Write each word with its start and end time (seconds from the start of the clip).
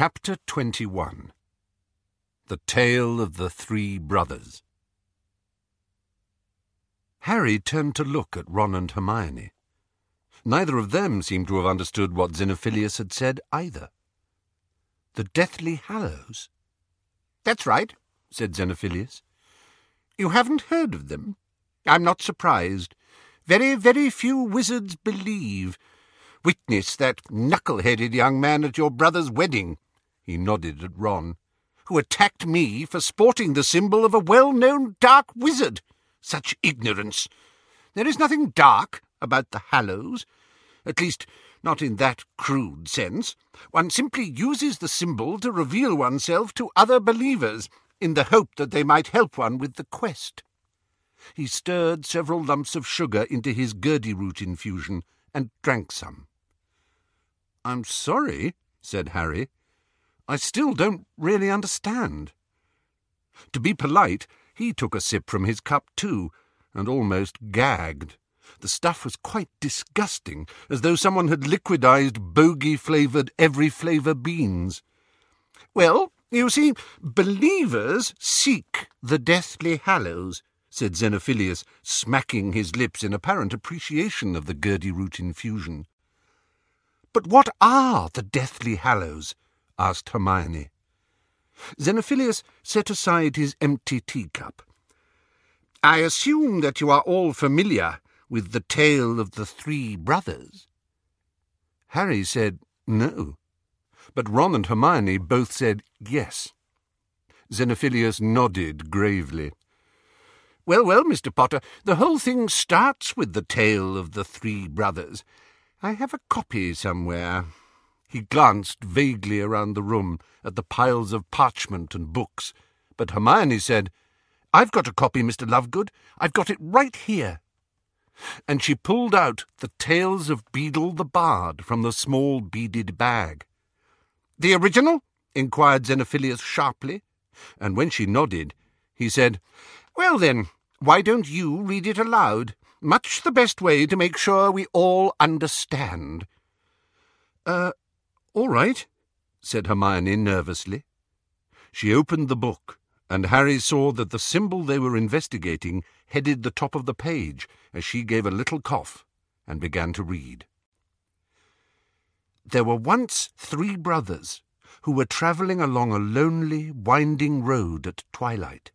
Chapter 0.00 0.36
21 0.46 1.32
The 2.46 2.60
Tale 2.68 3.20
of 3.20 3.36
the 3.36 3.50
Three 3.50 3.98
Brothers 3.98 4.62
Harry 7.22 7.58
turned 7.58 7.96
to 7.96 8.04
look 8.04 8.36
at 8.36 8.48
Ron 8.48 8.76
and 8.76 8.88
Hermione. 8.92 9.50
Neither 10.44 10.78
of 10.78 10.92
them 10.92 11.20
seemed 11.20 11.48
to 11.48 11.56
have 11.56 11.66
understood 11.66 12.14
what 12.14 12.36
Xenophilius 12.36 12.98
had 12.98 13.12
said 13.12 13.40
either. 13.50 13.88
The 15.14 15.24
Deathly 15.24 15.80
Hallows? 15.88 16.48
That's 17.42 17.66
right, 17.66 17.92
said 18.30 18.52
Xenophilius. 18.54 19.22
You 20.16 20.28
haven't 20.28 20.70
heard 20.70 20.94
of 20.94 21.08
them? 21.08 21.34
I'm 21.88 22.04
not 22.04 22.22
surprised. 22.22 22.94
Very, 23.46 23.74
very 23.74 24.10
few 24.10 24.38
wizards 24.38 24.94
believe. 24.94 25.76
Witness 26.44 26.94
that 26.94 27.20
knuckle-headed 27.32 28.14
young 28.14 28.40
man 28.40 28.62
at 28.62 28.78
your 28.78 28.92
brother's 28.92 29.28
wedding, 29.28 29.76
he 30.28 30.36
nodded 30.36 30.84
at 30.84 30.90
Ron, 30.94 31.36
who 31.86 31.96
attacked 31.96 32.46
me 32.46 32.84
for 32.84 33.00
sporting 33.00 33.54
the 33.54 33.64
symbol 33.64 34.04
of 34.04 34.12
a 34.12 34.18
well-known 34.18 34.94
dark 35.00 35.24
wizard. 35.34 35.80
Such 36.20 36.54
ignorance! 36.62 37.28
There 37.94 38.06
is 38.06 38.18
nothing 38.18 38.50
dark 38.50 39.00
about 39.22 39.52
the 39.52 39.62
Hallows, 39.70 40.26
at 40.84 41.00
least 41.00 41.26
not 41.62 41.80
in 41.80 41.96
that 41.96 42.24
crude 42.36 42.88
sense. 42.88 43.36
One 43.70 43.88
simply 43.88 44.24
uses 44.24 44.78
the 44.78 44.86
symbol 44.86 45.38
to 45.38 45.50
reveal 45.50 45.94
oneself 45.94 46.52
to 46.54 46.70
other 46.76 47.00
believers, 47.00 47.70
in 47.98 48.12
the 48.12 48.24
hope 48.24 48.50
that 48.56 48.70
they 48.70 48.84
might 48.84 49.08
help 49.08 49.38
one 49.38 49.56
with 49.56 49.76
the 49.76 49.84
quest. 49.84 50.42
He 51.32 51.46
stirred 51.46 52.04
several 52.04 52.44
lumps 52.44 52.76
of 52.76 52.86
sugar 52.86 53.22
into 53.30 53.52
his 53.52 53.72
Gurdyroot 53.72 54.42
infusion 54.42 55.04
and 55.32 55.48
drank 55.62 55.90
some. 55.90 56.26
I'm 57.64 57.82
sorry, 57.84 58.54
said 58.82 59.08
Harry. 59.08 59.48
I 60.28 60.36
still 60.36 60.74
don't 60.74 61.06
really 61.16 61.50
understand. 61.50 62.32
To 63.52 63.60
be 63.60 63.72
polite, 63.72 64.26
he 64.54 64.72
took 64.72 64.94
a 64.94 65.00
sip 65.00 65.30
from 65.30 65.44
his 65.44 65.60
cup 65.60 65.86
too, 65.96 66.30
and 66.74 66.88
almost 66.88 67.50
gagged. 67.50 68.18
The 68.60 68.68
stuff 68.68 69.04
was 69.04 69.16
quite 69.16 69.48
disgusting, 69.60 70.46
as 70.68 70.82
though 70.82 70.96
someone 70.96 71.28
had 71.28 71.42
liquidized 71.42 72.34
bogey-flavoured 72.34 73.30
every-flavour 73.38 74.14
beans. 74.14 74.82
Well, 75.74 76.12
you 76.30 76.50
see, 76.50 76.74
believers 77.00 78.14
seek 78.18 78.88
the 79.02 79.18
deathly 79.18 79.80
hallows, 79.84 80.42
said 80.68 80.92
Xenophilius, 80.94 81.64
smacking 81.82 82.52
his 82.52 82.76
lips 82.76 83.02
in 83.02 83.14
apparent 83.14 83.54
appreciation 83.54 84.36
of 84.36 84.44
the 84.46 84.54
Gurdyroot 84.54 85.18
infusion. 85.18 85.86
But 87.12 87.26
what 87.26 87.48
are 87.60 88.10
the 88.12 88.22
Deathly 88.22 88.76
Hallows? 88.76 89.34
Asked 89.78 90.10
Hermione. 90.10 90.70
Xenophilius 91.80 92.42
set 92.62 92.90
aside 92.90 93.36
his 93.36 93.56
empty 93.60 94.00
teacup. 94.00 94.62
I 95.82 95.98
assume 95.98 96.60
that 96.60 96.80
you 96.80 96.90
are 96.90 97.02
all 97.02 97.32
familiar 97.32 98.00
with 98.28 98.52
the 98.52 98.60
tale 98.60 99.20
of 99.20 99.32
the 99.32 99.46
three 99.46 99.96
brothers. 99.96 100.66
Harry 101.88 102.24
said 102.24 102.58
no, 102.86 103.36
but 104.14 104.28
Ron 104.28 104.54
and 104.54 104.66
Hermione 104.66 105.18
both 105.18 105.52
said 105.52 105.82
yes. 106.00 106.52
Xenophilius 107.52 108.20
nodded 108.20 108.90
gravely. 108.90 109.52
Well, 110.66 110.84
well, 110.84 111.04
Mr. 111.04 111.34
Potter, 111.34 111.60
the 111.84 111.96
whole 111.96 112.18
thing 112.18 112.48
starts 112.48 113.16
with 113.16 113.32
the 113.32 113.42
tale 113.42 113.96
of 113.96 114.12
the 114.12 114.24
three 114.24 114.68
brothers. 114.68 115.24
I 115.82 115.92
have 115.92 116.12
a 116.12 116.20
copy 116.28 116.74
somewhere. 116.74 117.46
He 118.08 118.22
glanced 118.22 118.82
vaguely 118.82 119.40
around 119.40 119.74
the 119.74 119.82
room 119.82 120.18
at 120.42 120.56
the 120.56 120.62
piles 120.62 121.12
of 121.12 121.30
parchment 121.30 121.94
and 121.94 122.12
books, 122.12 122.54
but 122.96 123.10
Hermione 123.10 123.58
said, 123.58 123.90
I've 124.52 124.70
got 124.70 124.88
a 124.88 124.94
copy, 124.94 125.22
Mr. 125.22 125.46
Lovegood. 125.46 125.90
I've 126.18 126.32
got 126.32 126.48
it 126.48 126.56
right 126.58 126.96
here. 126.96 127.40
And 128.48 128.62
she 128.62 128.74
pulled 128.74 129.14
out 129.14 129.44
the 129.58 129.70
Tales 129.78 130.30
of 130.30 130.50
Beedle 130.52 130.96
the 130.96 131.04
Bard 131.04 131.64
from 131.64 131.82
the 131.82 131.92
small 131.92 132.40
beaded 132.40 132.96
bag. 132.96 133.44
The 134.38 134.54
original? 134.54 135.02
inquired 135.34 135.84
Xenophilius 135.84 136.40
sharply, 136.40 137.02
and 137.60 137.76
when 137.76 137.90
she 137.90 138.06
nodded, 138.06 138.54
he 138.94 139.08
said, 139.08 139.38
Well 139.96 140.18
then, 140.18 140.48
why 140.80 141.02
don't 141.02 141.28
you 141.28 141.60
read 141.60 141.86
it 141.86 141.98
aloud? 141.98 142.54
Much 142.80 143.22
the 143.22 143.32
best 143.32 143.60
way 143.60 143.86
to 143.86 143.96
make 143.96 144.16
sure 144.16 144.50
we 144.50 144.66
all 144.72 145.14
understand. 145.20 146.26
Uh, 147.44 147.72
all 148.38 148.48
right, 148.48 148.86
said 149.40 149.66
Hermione 149.66 150.14
nervously. 150.14 150.84
She 151.72 151.92
opened 151.92 152.28
the 152.28 152.36
book, 152.36 152.78
and 153.10 153.26
Harry 153.26 153.58
saw 153.58 153.90
that 153.90 154.10
the 154.10 154.18
symbol 154.20 154.62
they 154.62 154.78
were 154.78 154.96
investigating 154.96 155.82
headed 156.06 156.44
the 156.44 156.52
top 156.52 156.76
of 156.76 156.86
the 156.86 156.94
page 156.94 157.48
as 157.74 157.84
she 157.84 158.04
gave 158.04 158.24
a 158.24 158.30
little 158.30 158.60
cough 158.60 159.04
and 159.44 159.60
began 159.60 159.92
to 159.94 160.04
read. 160.04 160.46
There 162.46 162.62
were 162.62 162.76
once 162.76 163.30
three 163.36 163.74
brothers 163.74 164.40
who 164.82 164.92
were 164.92 165.04
travelling 165.04 165.60
along 165.60 165.90
a 165.90 165.98
lonely, 165.98 166.70
winding 166.70 167.42
road 167.42 167.88
at 167.88 168.04
twilight. 168.12 168.70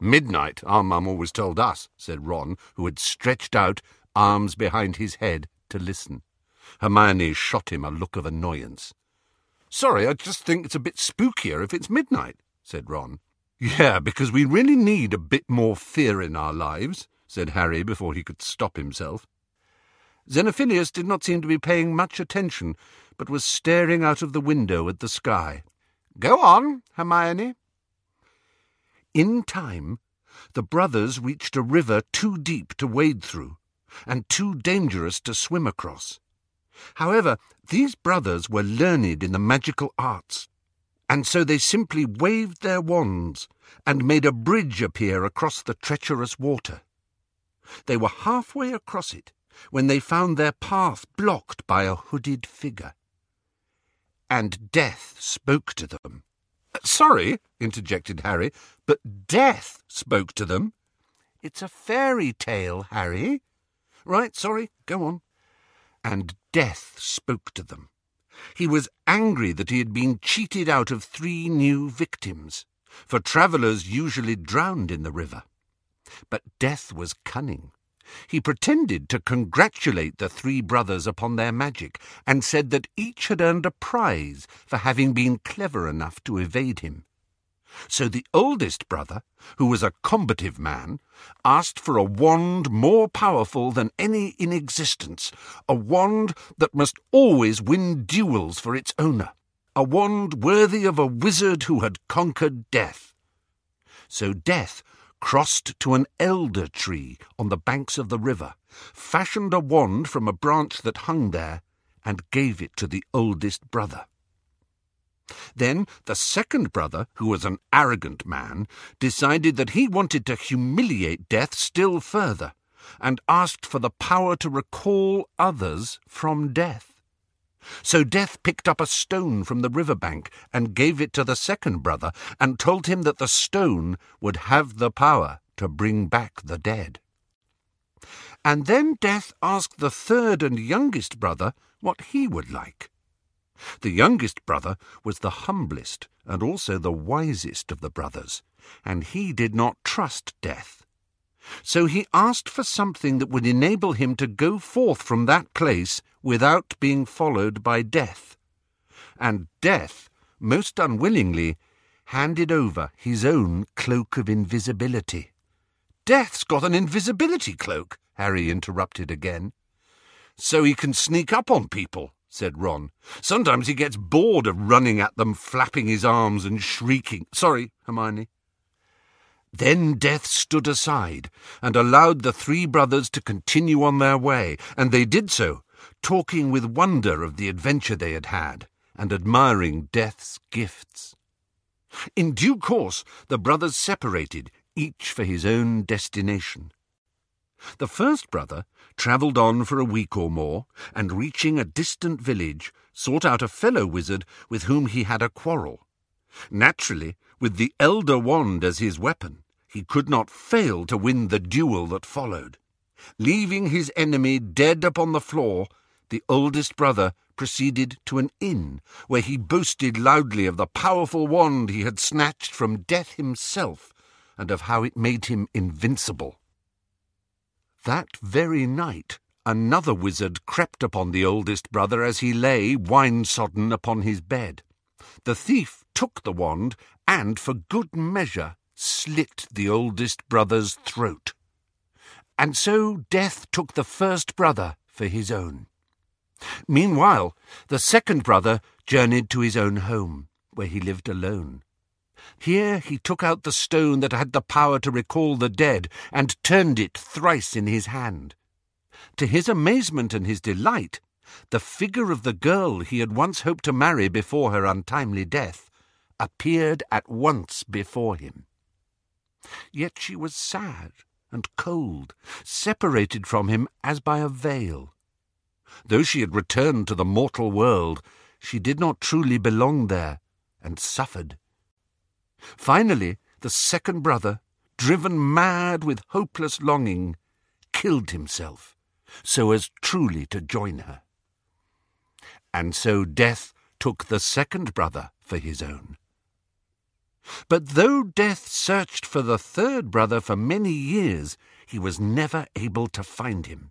Midnight, 0.00 0.60
our 0.66 0.82
mum 0.82 1.08
always 1.08 1.32
told 1.32 1.58
us, 1.58 1.88
said 1.96 2.26
Ron, 2.26 2.58
who 2.74 2.84
had 2.84 2.98
stretched 2.98 3.56
out, 3.56 3.80
arms 4.14 4.54
behind 4.54 4.96
his 4.96 5.14
head, 5.14 5.48
to 5.70 5.78
listen. 5.78 6.20
Hermione 6.82 7.32
shot 7.32 7.70
him 7.70 7.84
a 7.84 7.90
look 7.90 8.16
of 8.16 8.26
annoyance. 8.26 8.92
Sorry, 9.70 10.04
I 10.04 10.14
just 10.14 10.42
think 10.42 10.66
it's 10.66 10.74
a 10.74 10.80
bit 10.80 10.96
spookier 10.96 11.62
if 11.62 11.72
it's 11.72 11.88
midnight, 11.88 12.40
said 12.64 12.90
Ron. 12.90 13.20
Yeah, 13.60 14.00
because 14.00 14.32
we 14.32 14.44
really 14.44 14.74
need 14.74 15.14
a 15.14 15.18
bit 15.18 15.44
more 15.48 15.76
fear 15.76 16.20
in 16.20 16.34
our 16.34 16.52
lives, 16.52 17.06
said 17.28 17.50
Harry 17.50 17.84
before 17.84 18.14
he 18.14 18.24
could 18.24 18.42
stop 18.42 18.76
himself. 18.76 19.28
Xenophilius 20.28 20.90
did 20.90 21.06
not 21.06 21.22
seem 21.22 21.40
to 21.40 21.46
be 21.46 21.56
paying 21.56 21.94
much 21.94 22.18
attention, 22.18 22.74
but 23.16 23.30
was 23.30 23.44
staring 23.44 24.02
out 24.02 24.20
of 24.20 24.32
the 24.32 24.40
window 24.40 24.88
at 24.88 24.98
the 24.98 25.08
sky. 25.08 25.62
Go 26.18 26.40
on, 26.40 26.82
Hermione, 26.94 27.54
in 29.14 29.44
time, 29.44 30.00
the 30.54 30.64
brothers 30.64 31.20
reached 31.20 31.54
a 31.54 31.62
river 31.62 32.02
too 32.12 32.38
deep 32.38 32.74
to 32.78 32.88
wade 32.88 33.22
through, 33.22 33.56
and 34.04 34.28
too 34.28 34.56
dangerous 34.56 35.20
to 35.20 35.32
swim 35.32 35.68
across. 35.68 36.18
However, 36.94 37.38
these 37.68 37.94
brothers 37.94 38.48
were 38.48 38.62
learned 38.62 39.22
in 39.22 39.32
the 39.32 39.38
magical 39.38 39.94
arts, 39.98 40.48
and 41.08 41.26
so 41.26 41.44
they 41.44 41.58
simply 41.58 42.06
waved 42.06 42.62
their 42.62 42.80
wands 42.80 43.48
and 43.86 44.04
made 44.04 44.24
a 44.24 44.32
bridge 44.32 44.82
appear 44.82 45.24
across 45.24 45.62
the 45.62 45.74
treacherous 45.74 46.38
water. 46.38 46.82
They 47.86 47.96
were 47.96 48.08
halfway 48.08 48.72
across 48.72 49.12
it 49.12 49.32
when 49.70 49.86
they 49.86 50.00
found 50.00 50.36
their 50.36 50.52
path 50.52 51.04
blocked 51.16 51.66
by 51.66 51.84
a 51.84 51.94
hooded 51.94 52.46
figure. 52.46 52.94
And 54.30 54.72
death 54.72 55.16
spoke 55.18 55.74
to 55.74 55.86
them. 55.86 56.22
Sorry, 56.84 57.38
interjected 57.60 58.20
Harry, 58.20 58.50
but 58.86 59.26
death 59.26 59.82
spoke 59.88 60.32
to 60.34 60.46
them. 60.46 60.72
It's 61.42 61.60
a 61.60 61.68
fairy 61.68 62.32
tale, 62.32 62.86
Harry. 62.90 63.42
Right, 64.04 64.34
sorry, 64.34 64.70
go 64.86 65.04
on. 65.04 65.20
And 66.04 66.34
death 66.52 66.94
spoke 66.98 67.52
to 67.54 67.62
them. 67.62 67.88
He 68.56 68.66
was 68.66 68.88
angry 69.06 69.52
that 69.52 69.70
he 69.70 69.78
had 69.78 69.92
been 69.92 70.18
cheated 70.20 70.68
out 70.68 70.90
of 70.90 71.04
three 71.04 71.48
new 71.48 71.90
victims, 71.90 72.64
for 73.06 73.20
travellers 73.20 73.88
usually 73.88 74.36
drowned 74.36 74.90
in 74.90 75.02
the 75.02 75.12
river. 75.12 75.44
But 76.30 76.42
death 76.58 76.92
was 76.92 77.14
cunning. 77.24 77.72
He 78.26 78.40
pretended 78.40 79.08
to 79.10 79.20
congratulate 79.20 80.18
the 80.18 80.28
three 80.28 80.60
brothers 80.60 81.06
upon 81.06 81.36
their 81.36 81.52
magic, 81.52 82.00
and 82.26 82.42
said 82.42 82.70
that 82.70 82.88
each 82.96 83.28
had 83.28 83.40
earned 83.40 83.64
a 83.64 83.70
prize 83.70 84.46
for 84.66 84.78
having 84.78 85.12
been 85.12 85.38
clever 85.44 85.88
enough 85.88 86.22
to 86.24 86.38
evade 86.38 86.80
him. 86.80 87.04
So 87.88 88.08
the 88.08 88.26
oldest 88.34 88.88
brother, 88.88 89.22
who 89.56 89.66
was 89.66 89.82
a 89.82 89.92
combative 90.02 90.58
man, 90.58 91.00
asked 91.44 91.80
for 91.80 91.96
a 91.96 92.04
wand 92.04 92.70
more 92.70 93.08
powerful 93.08 93.72
than 93.72 93.90
any 93.98 94.30
in 94.38 94.52
existence, 94.52 95.32
a 95.68 95.74
wand 95.74 96.34
that 96.58 96.74
must 96.74 96.98
always 97.10 97.62
win 97.62 98.04
duels 98.04 98.58
for 98.58 98.74
its 98.74 98.94
owner, 98.98 99.30
a 99.74 99.82
wand 99.82 100.42
worthy 100.42 100.84
of 100.84 100.98
a 100.98 101.06
wizard 101.06 101.64
who 101.64 101.80
had 101.80 102.06
conquered 102.08 102.70
death. 102.70 103.12
So 104.08 104.32
death 104.32 104.82
crossed 105.20 105.78
to 105.80 105.94
an 105.94 106.06
elder 106.18 106.66
tree 106.66 107.16
on 107.38 107.48
the 107.48 107.56
banks 107.56 107.96
of 107.96 108.08
the 108.08 108.18
river, 108.18 108.54
fashioned 108.68 109.54
a 109.54 109.60
wand 109.60 110.08
from 110.08 110.26
a 110.26 110.32
branch 110.32 110.82
that 110.82 111.06
hung 111.08 111.30
there, 111.30 111.62
and 112.04 112.28
gave 112.30 112.60
it 112.60 112.76
to 112.76 112.86
the 112.86 113.04
oldest 113.14 113.70
brother. 113.70 114.06
Then 115.54 115.86
the 116.06 116.14
second 116.14 116.72
brother, 116.72 117.06
who 117.14 117.26
was 117.26 117.44
an 117.44 117.58
arrogant 117.72 118.26
man, 118.26 118.66
decided 118.98 119.56
that 119.56 119.70
he 119.70 119.86
wanted 119.88 120.26
to 120.26 120.34
humiliate 120.34 121.28
death 121.28 121.54
still 121.54 122.00
further, 122.00 122.52
and 123.00 123.20
asked 123.28 123.64
for 123.64 123.78
the 123.78 123.90
power 123.90 124.36
to 124.36 124.50
recall 124.50 125.28
others 125.38 126.00
from 126.08 126.52
death. 126.52 126.92
So 127.82 128.02
Death 128.02 128.42
picked 128.42 128.66
up 128.66 128.80
a 128.80 128.86
stone 128.86 129.44
from 129.44 129.60
the 129.60 129.70
river 129.70 129.94
bank 129.94 130.30
and 130.52 130.74
gave 130.74 131.00
it 131.00 131.12
to 131.12 131.24
the 131.24 131.36
second 131.36 131.78
brother, 131.78 132.10
and 132.40 132.58
told 132.58 132.86
him 132.86 133.02
that 133.02 133.18
the 133.18 133.28
stone 133.28 133.96
would 134.20 134.36
have 134.48 134.78
the 134.78 134.90
power 134.90 135.40
to 135.58 135.68
bring 135.68 136.08
back 136.08 136.42
the 136.42 136.58
dead. 136.58 136.98
And 138.44 138.66
then 138.66 138.96
Death 139.00 139.32
asked 139.40 139.78
the 139.78 139.90
third 139.90 140.42
and 140.42 140.58
youngest 140.58 141.20
brother 141.20 141.54
what 141.80 142.00
he 142.06 142.26
would 142.26 142.50
like. 142.50 142.90
The 143.80 143.90
youngest 143.90 144.44
brother 144.46 144.76
was 145.04 145.18
the 145.18 145.30
humblest 145.30 146.08
and 146.26 146.42
also 146.42 146.78
the 146.78 146.92
wisest 146.92 147.72
of 147.72 147.80
the 147.80 147.90
brothers, 147.90 148.42
and 148.84 149.04
he 149.04 149.32
did 149.32 149.54
not 149.54 149.76
trust 149.84 150.34
Death. 150.40 150.86
So 151.62 151.86
he 151.86 152.06
asked 152.14 152.48
for 152.48 152.62
something 152.62 153.18
that 153.18 153.28
would 153.28 153.46
enable 153.46 153.92
him 153.92 154.14
to 154.16 154.26
go 154.26 154.58
forth 154.58 155.02
from 155.02 155.26
that 155.26 155.52
place 155.54 156.00
without 156.22 156.74
being 156.78 157.04
followed 157.04 157.62
by 157.62 157.82
Death. 157.82 158.36
And 159.18 159.48
Death, 159.60 160.08
most 160.38 160.78
unwillingly, 160.78 161.56
handed 162.06 162.52
over 162.52 162.90
his 162.96 163.24
own 163.24 163.64
cloak 163.74 164.16
of 164.16 164.28
invisibility. 164.28 165.32
Death's 166.04 166.44
got 166.44 166.64
an 166.64 166.74
invisibility 166.74 167.54
cloak, 167.54 167.98
Harry 168.14 168.50
interrupted 168.50 169.10
again. 169.10 169.52
So 170.36 170.64
he 170.64 170.74
can 170.74 170.92
sneak 170.92 171.32
up 171.32 171.50
on 171.50 171.68
people, 171.68 172.12
said 172.32 172.56
Ron. 172.56 172.90
Sometimes 173.20 173.66
he 173.66 173.74
gets 173.74 173.96
bored 173.96 174.46
of 174.46 174.58
running 174.58 175.00
at 175.00 175.14
them, 175.16 175.34
flapping 175.34 175.86
his 175.86 176.02
arms 176.02 176.46
and 176.46 176.62
shrieking. 176.62 177.26
Sorry, 177.34 177.70
Hermione. 177.84 178.28
Then 179.52 179.98
Death 179.98 180.24
stood 180.24 180.66
aside 180.66 181.28
and 181.60 181.76
allowed 181.76 182.22
the 182.22 182.32
three 182.32 182.64
brothers 182.64 183.10
to 183.10 183.20
continue 183.20 183.82
on 183.82 183.98
their 183.98 184.16
way, 184.16 184.56
and 184.78 184.90
they 184.90 185.04
did 185.04 185.30
so, 185.30 185.62
talking 186.02 186.50
with 186.50 186.64
wonder 186.64 187.22
of 187.22 187.36
the 187.36 187.50
adventure 187.50 187.96
they 187.96 188.12
had 188.12 188.26
had, 188.26 188.66
and 188.96 189.12
admiring 189.12 189.90
Death's 189.92 190.40
gifts. 190.50 191.14
In 192.16 192.32
due 192.32 192.56
course, 192.56 193.04
the 193.28 193.38
brothers 193.38 193.76
separated, 193.76 194.50
each 194.74 195.12
for 195.12 195.24
his 195.24 195.44
own 195.44 195.82
destination. 195.82 196.72
The 197.78 197.88
first 197.88 198.30
brother 198.30 198.64
travelled 198.96 199.38
on 199.38 199.64
for 199.64 199.78
a 199.78 199.84
week 199.84 200.16
or 200.16 200.30
more, 200.30 200.66
and 200.94 201.12
reaching 201.12 201.58
a 201.58 201.64
distant 201.64 202.20
village, 202.20 202.72
sought 202.92 203.24
out 203.24 203.42
a 203.42 203.48
fellow 203.48 203.86
wizard 203.86 204.24
with 204.48 204.64
whom 204.64 204.86
he 204.86 205.04
had 205.04 205.22
a 205.22 205.28
quarrel. 205.28 205.86
Naturally, 206.50 207.16
with 207.40 207.56
the 207.56 207.74
elder 207.80 208.18
wand 208.18 208.64
as 208.64 208.78
his 208.78 208.98
weapon, 208.98 209.42
he 209.66 209.82
could 209.82 210.08
not 210.08 210.30
fail 210.30 210.86
to 210.86 210.96
win 210.96 211.28
the 211.28 211.38
duel 211.38 211.86
that 211.88 212.06
followed. 212.06 212.58
Leaving 213.18 213.70
his 213.70 213.90
enemy 213.96 214.38
dead 214.38 214.84
upon 214.84 215.12
the 215.12 215.20
floor, 215.20 215.66
the 216.10 216.22
oldest 216.28 216.76
brother 216.76 217.14
proceeded 217.36 217.98
to 218.06 218.18
an 218.18 218.30
inn, 218.38 218.80
where 219.08 219.22
he 219.22 219.36
boasted 219.36 219.98
loudly 219.98 220.46
of 220.46 220.56
the 220.56 220.66
powerful 220.66 221.26
wand 221.26 221.70
he 221.70 221.82
had 221.82 221.98
snatched 221.98 222.52
from 222.54 222.82
death 222.82 223.12
himself, 223.14 223.92
and 224.36 224.50
of 224.50 224.62
how 224.62 224.84
it 224.84 224.96
made 224.96 225.26
him 225.26 225.48
invincible. 225.54 226.38
That 227.84 228.16
very 228.22 228.64
night, 228.64 229.18
another 229.44 229.92
wizard 229.92 230.46
crept 230.46 230.84
upon 230.84 231.10
the 231.10 231.24
oldest 231.24 231.72
brother 231.72 232.04
as 232.04 232.20
he 232.20 232.32
lay, 232.32 232.76
wine-sodden, 232.76 233.72
upon 233.72 234.02
his 234.02 234.20
bed. 234.20 234.62
The 235.24 235.34
thief 235.34 235.82
took 235.92 236.22
the 236.22 236.32
wand, 236.32 236.76
and, 237.08 237.40
for 237.40 237.54
good 237.54 237.96
measure, 237.96 238.54
slit 238.76 239.46
the 239.52 239.68
oldest 239.68 240.26
brother's 240.28 240.74
throat. 240.74 241.32
And 242.38 242.56
so 242.56 242.98
Death 243.10 243.50
took 243.50 243.74
the 243.74 243.84
first 243.84 244.36
brother 244.36 244.76
for 244.86 245.06
his 245.06 245.32
own. 245.32 245.66
Meanwhile, 246.68 247.36
the 247.66 247.80
second 247.80 248.22
brother 248.22 248.60
journeyed 248.86 249.28
to 249.30 249.40
his 249.40 249.56
own 249.56 249.76
home, 249.76 250.28
where 250.54 250.68
he 250.68 250.80
lived 250.80 251.08
alone. 251.08 251.62
Here 252.38 252.78
he 252.78 252.98
took 252.98 253.22
out 253.22 253.42
the 253.42 253.52
stone 253.52 254.00
that 254.00 254.12
had 254.12 254.32
the 254.32 254.42
power 254.42 254.78
to 254.80 254.90
recall 254.90 255.36
the 255.36 255.48
dead, 255.48 255.88
and 256.12 256.36
turned 256.44 256.78
it 256.78 256.96
thrice 256.96 257.56
in 257.56 257.66
his 257.66 257.86
hand. 257.86 258.34
To 259.16 259.26
his 259.26 259.48
amazement 259.48 260.14
and 260.14 260.26
his 260.26 260.40
delight, 260.40 261.00
the 261.50 261.60
figure 261.60 262.10
of 262.10 262.22
the 262.22 262.32
girl 262.32 262.80
he 262.80 263.00
had 263.00 263.16
once 263.16 263.40
hoped 263.40 263.64
to 263.64 263.72
marry 263.72 264.08
before 264.08 264.52
her 264.52 264.64
untimely 264.64 265.24
death 265.24 265.70
appeared 266.20 266.82
at 266.92 267.08
once 267.08 267.64
before 267.64 268.16
him. 268.16 268.46
Yet 269.72 269.98
she 269.98 270.14
was 270.14 270.34
sad 270.36 270.92
and 271.32 271.48
cold, 271.56 272.14
separated 272.44 273.26
from 273.26 273.48
him 273.48 273.66
as 273.82 273.98
by 273.98 274.18
a 274.18 274.28
veil. 274.28 274.94
Though 275.84 276.02
she 276.02 276.20
had 276.20 276.34
returned 276.34 276.86
to 276.88 276.94
the 276.94 277.04
mortal 277.04 277.50
world, 277.50 278.02
she 278.38 278.58
did 278.58 278.78
not 278.78 279.00
truly 279.00 279.38
belong 279.38 279.86
there, 279.86 280.20
and 280.60 280.78
suffered. 280.78 281.38
Finally, 282.56 283.18
the 283.40 283.50
second 283.50 284.00
brother, 284.02 284.40
driven 284.76 285.32
mad 285.32 285.84
with 285.84 286.02
hopeless 286.08 286.60
longing, 286.60 287.16
killed 287.72 288.10
himself, 288.10 288.76
so 289.24 289.52
as 289.52 289.70
truly 289.80 290.26
to 290.26 290.40
join 290.40 290.80
her. 290.80 291.02
And 292.52 292.74
so 292.74 293.04
Death 293.04 293.52
took 293.78 294.06
the 294.06 294.20
second 294.20 294.74
brother 294.74 295.10
for 295.20 295.38
his 295.38 295.62
own. 295.62 295.96
But 297.48 297.70
though 297.70 298.02
Death 298.02 298.48
searched 298.48 299.06
for 299.06 299.22
the 299.22 299.38
third 299.38 299.90
brother 299.90 300.20
for 300.20 300.36
many 300.36 300.72
years, 300.72 301.36
he 301.66 301.78
was 301.78 302.00
never 302.00 302.46
able 302.56 302.88
to 302.88 303.02
find 303.02 303.46
him. 303.46 303.70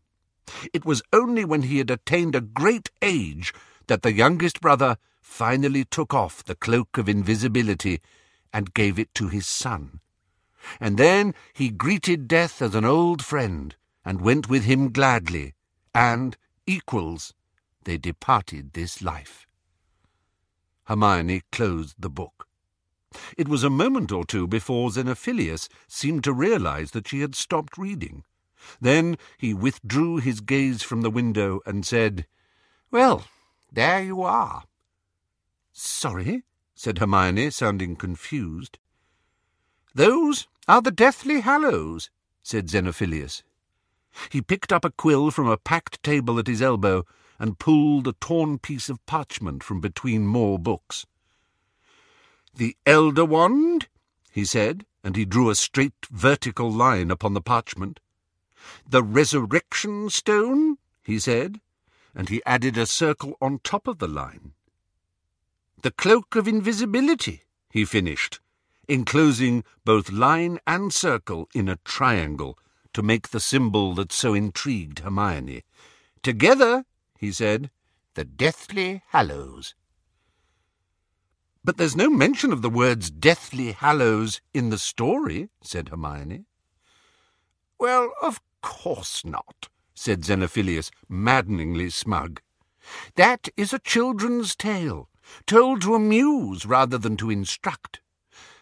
It 0.73 0.85
was 0.85 1.03
only 1.13 1.45
when 1.45 1.63
he 1.63 1.77
had 1.77 1.91
attained 1.91 2.35
a 2.35 2.41
great 2.41 2.89
age 3.01 3.53
that 3.87 4.01
the 4.01 4.13
youngest 4.13 4.61
brother 4.61 4.97
finally 5.21 5.85
took 5.85 6.13
off 6.13 6.43
the 6.43 6.55
cloak 6.55 6.97
of 6.97 7.07
invisibility 7.07 8.01
and 8.53 8.73
gave 8.73 8.99
it 8.99 9.13
to 9.15 9.27
his 9.27 9.47
son. 9.47 9.99
And 10.79 10.97
then 10.97 11.33
he 11.53 11.69
greeted 11.69 12.27
Death 12.27 12.61
as 12.61 12.75
an 12.75 12.85
old 12.85 13.23
friend, 13.23 13.75
and 14.05 14.21
went 14.21 14.49
with 14.49 14.63
him 14.65 14.91
gladly, 14.91 15.53
and, 15.93 16.37
equals, 16.65 17.33
they 17.83 17.97
departed 17.97 18.73
this 18.73 19.01
life. 19.01 19.47
Hermione 20.85 21.41
closed 21.51 21.95
the 21.99 22.09
book. 22.09 22.47
It 23.37 23.47
was 23.47 23.63
a 23.63 23.69
moment 23.69 24.11
or 24.11 24.25
two 24.25 24.47
before 24.47 24.89
Xenophilius 24.89 25.67
seemed 25.87 26.23
to 26.23 26.33
realize 26.33 26.91
that 26.91 27.07
she 27.07 27.21
had 27.21 27.35
stopped 27.35 27.77
reading. 27.77 28.23
Then 28.79 29.17
he 29.37 29.53
withdrew 29.53 30.17
his 30.17 30.41
gaze 30.41 30.83
from 30.83 31.01
the 31.01 31.09
window 31.09 31.61
and 31.65 31.85
said, 31.85 32.25
Well, 32.89 33.25
there 33.71 34.01
you 34.01 34.21
are. 34.21 34.63
Sorry, 35.73 36.43
said 36.81 36.97
Hermione, 36.97 37.51
sounding 37.51 37.95
confused. 37.95 38.79
Those 39.93 40.47
are 40.67 40.81
the 40.81 40.89
Deathly 40.89 41.41
Hallows, 41.41 42.09
said 42.41 42.71
Xenophilius. 42.71 43.43
He 44.31 44.41
picked 44.41 44.73
up 44.73 44.83
a 44.83 44.89
quill 44.89 45.29
from 45.29 45.47
a 45.47 45.57
packed 45.57 46.01
table 46.01 46.39
at 46.39 46.47
his 46.47 46.59
elbow 46.59 47.05
and 47.37 47.59
pulled 47.59 48.07
a 48.07 48.13
torn 48.13 48.57
piece 48.57 48.89
of 48.89 49.05
parchment 49.05 49.63
from 49.63 49.79
between 49.79 50.25
more 50.25 50.57
books. 50.57 51.05
The 52.55 52.75
Elder 52.87 53.25
Wand, 53.25 53.87
he 54.31 54.43
said, 54.43 54.87
and 55.03 55.15
he 55.15 55.23
drew 55.23 55.51
a 55.51 55.55
straight 55.55 56.07
vertical 56.09 56.71
line 56.71 57.11
upon 57.11 57.35
the 57.35 57.41
parchment. 57.41 57.99
The 58.89 59.03
Resurrection 59.03 60.09
Stone, 60.09 60.79
he 61.03 61.19
said, 61.19 61.61
and 62.15 62.29
he 62.29 62.41
added 62.43 62.75
a 62.75 62.87
circle 62.87 63.37
on 63.39 63.59
top 63.59 63.87
of 63.87 63.99
the 63.99 64.07
line. 64.07 64.53
The 65.81 65.91
cloak 65.91 66.35
of 66.35 66.47
invisibility, 66.47 67.41
he 67.71 67.85
finished, 67.85 68.39
enclosing 68.87 69.63
both 69.83 70.11
line 70.11 70.59
and 70.67 70.93
circle 70.93 71.49
in 71.55 71.67
a 71.67 71.77
triangle 71.77 72.59
to 72.93 73.01
make 73.01 73.29
the 73.29 73.39
symbol 73.39 73.95
that 73.95 74.11
so 74.11 74.35
intrigued 74.35 74.99
Hermione. 74.99 75.63
Together, 76.21 76.85
he 77.17 77.31
said, 77.31 77.71
the 78.13 78.23
Deathly 78.23 79.01
Hallows. 79.07 79.73
But 81.63 81.77
there's 81.77 81.95
no 81.95 82.11
mention 82.11 82.53
of 82.53 82.61
the 82.61 82.69
words 82.69 83.09
Deathly 83.09 83.71
Hallows 83.71 84.39
in 84.53 84.69
the 84.69 84.77
story, 84.77 85.49
said 85.63 85.89
Hermione. 85.89 86.45
Well, 87.79 88.11
of 88.21 88.39
course 88.61 89.25
not, 89.25 89.69
said 89.95 90.21
Xenophilius, 90.25 90.91
maddeningly 91.09 91.89
smug. 91.89 92.39
That 93.15 93.49
is 93.57 93.73
a 93.73 93.79
children's 93.79 94.55
tale, 94.55 95.07
told 95.45 95.81
to 95.81 95.95
amuse 95.95 96.65
rather 96.65 96.97
than 96.97 97.17
to 97.17 97.29
instruct. 97.29 98.01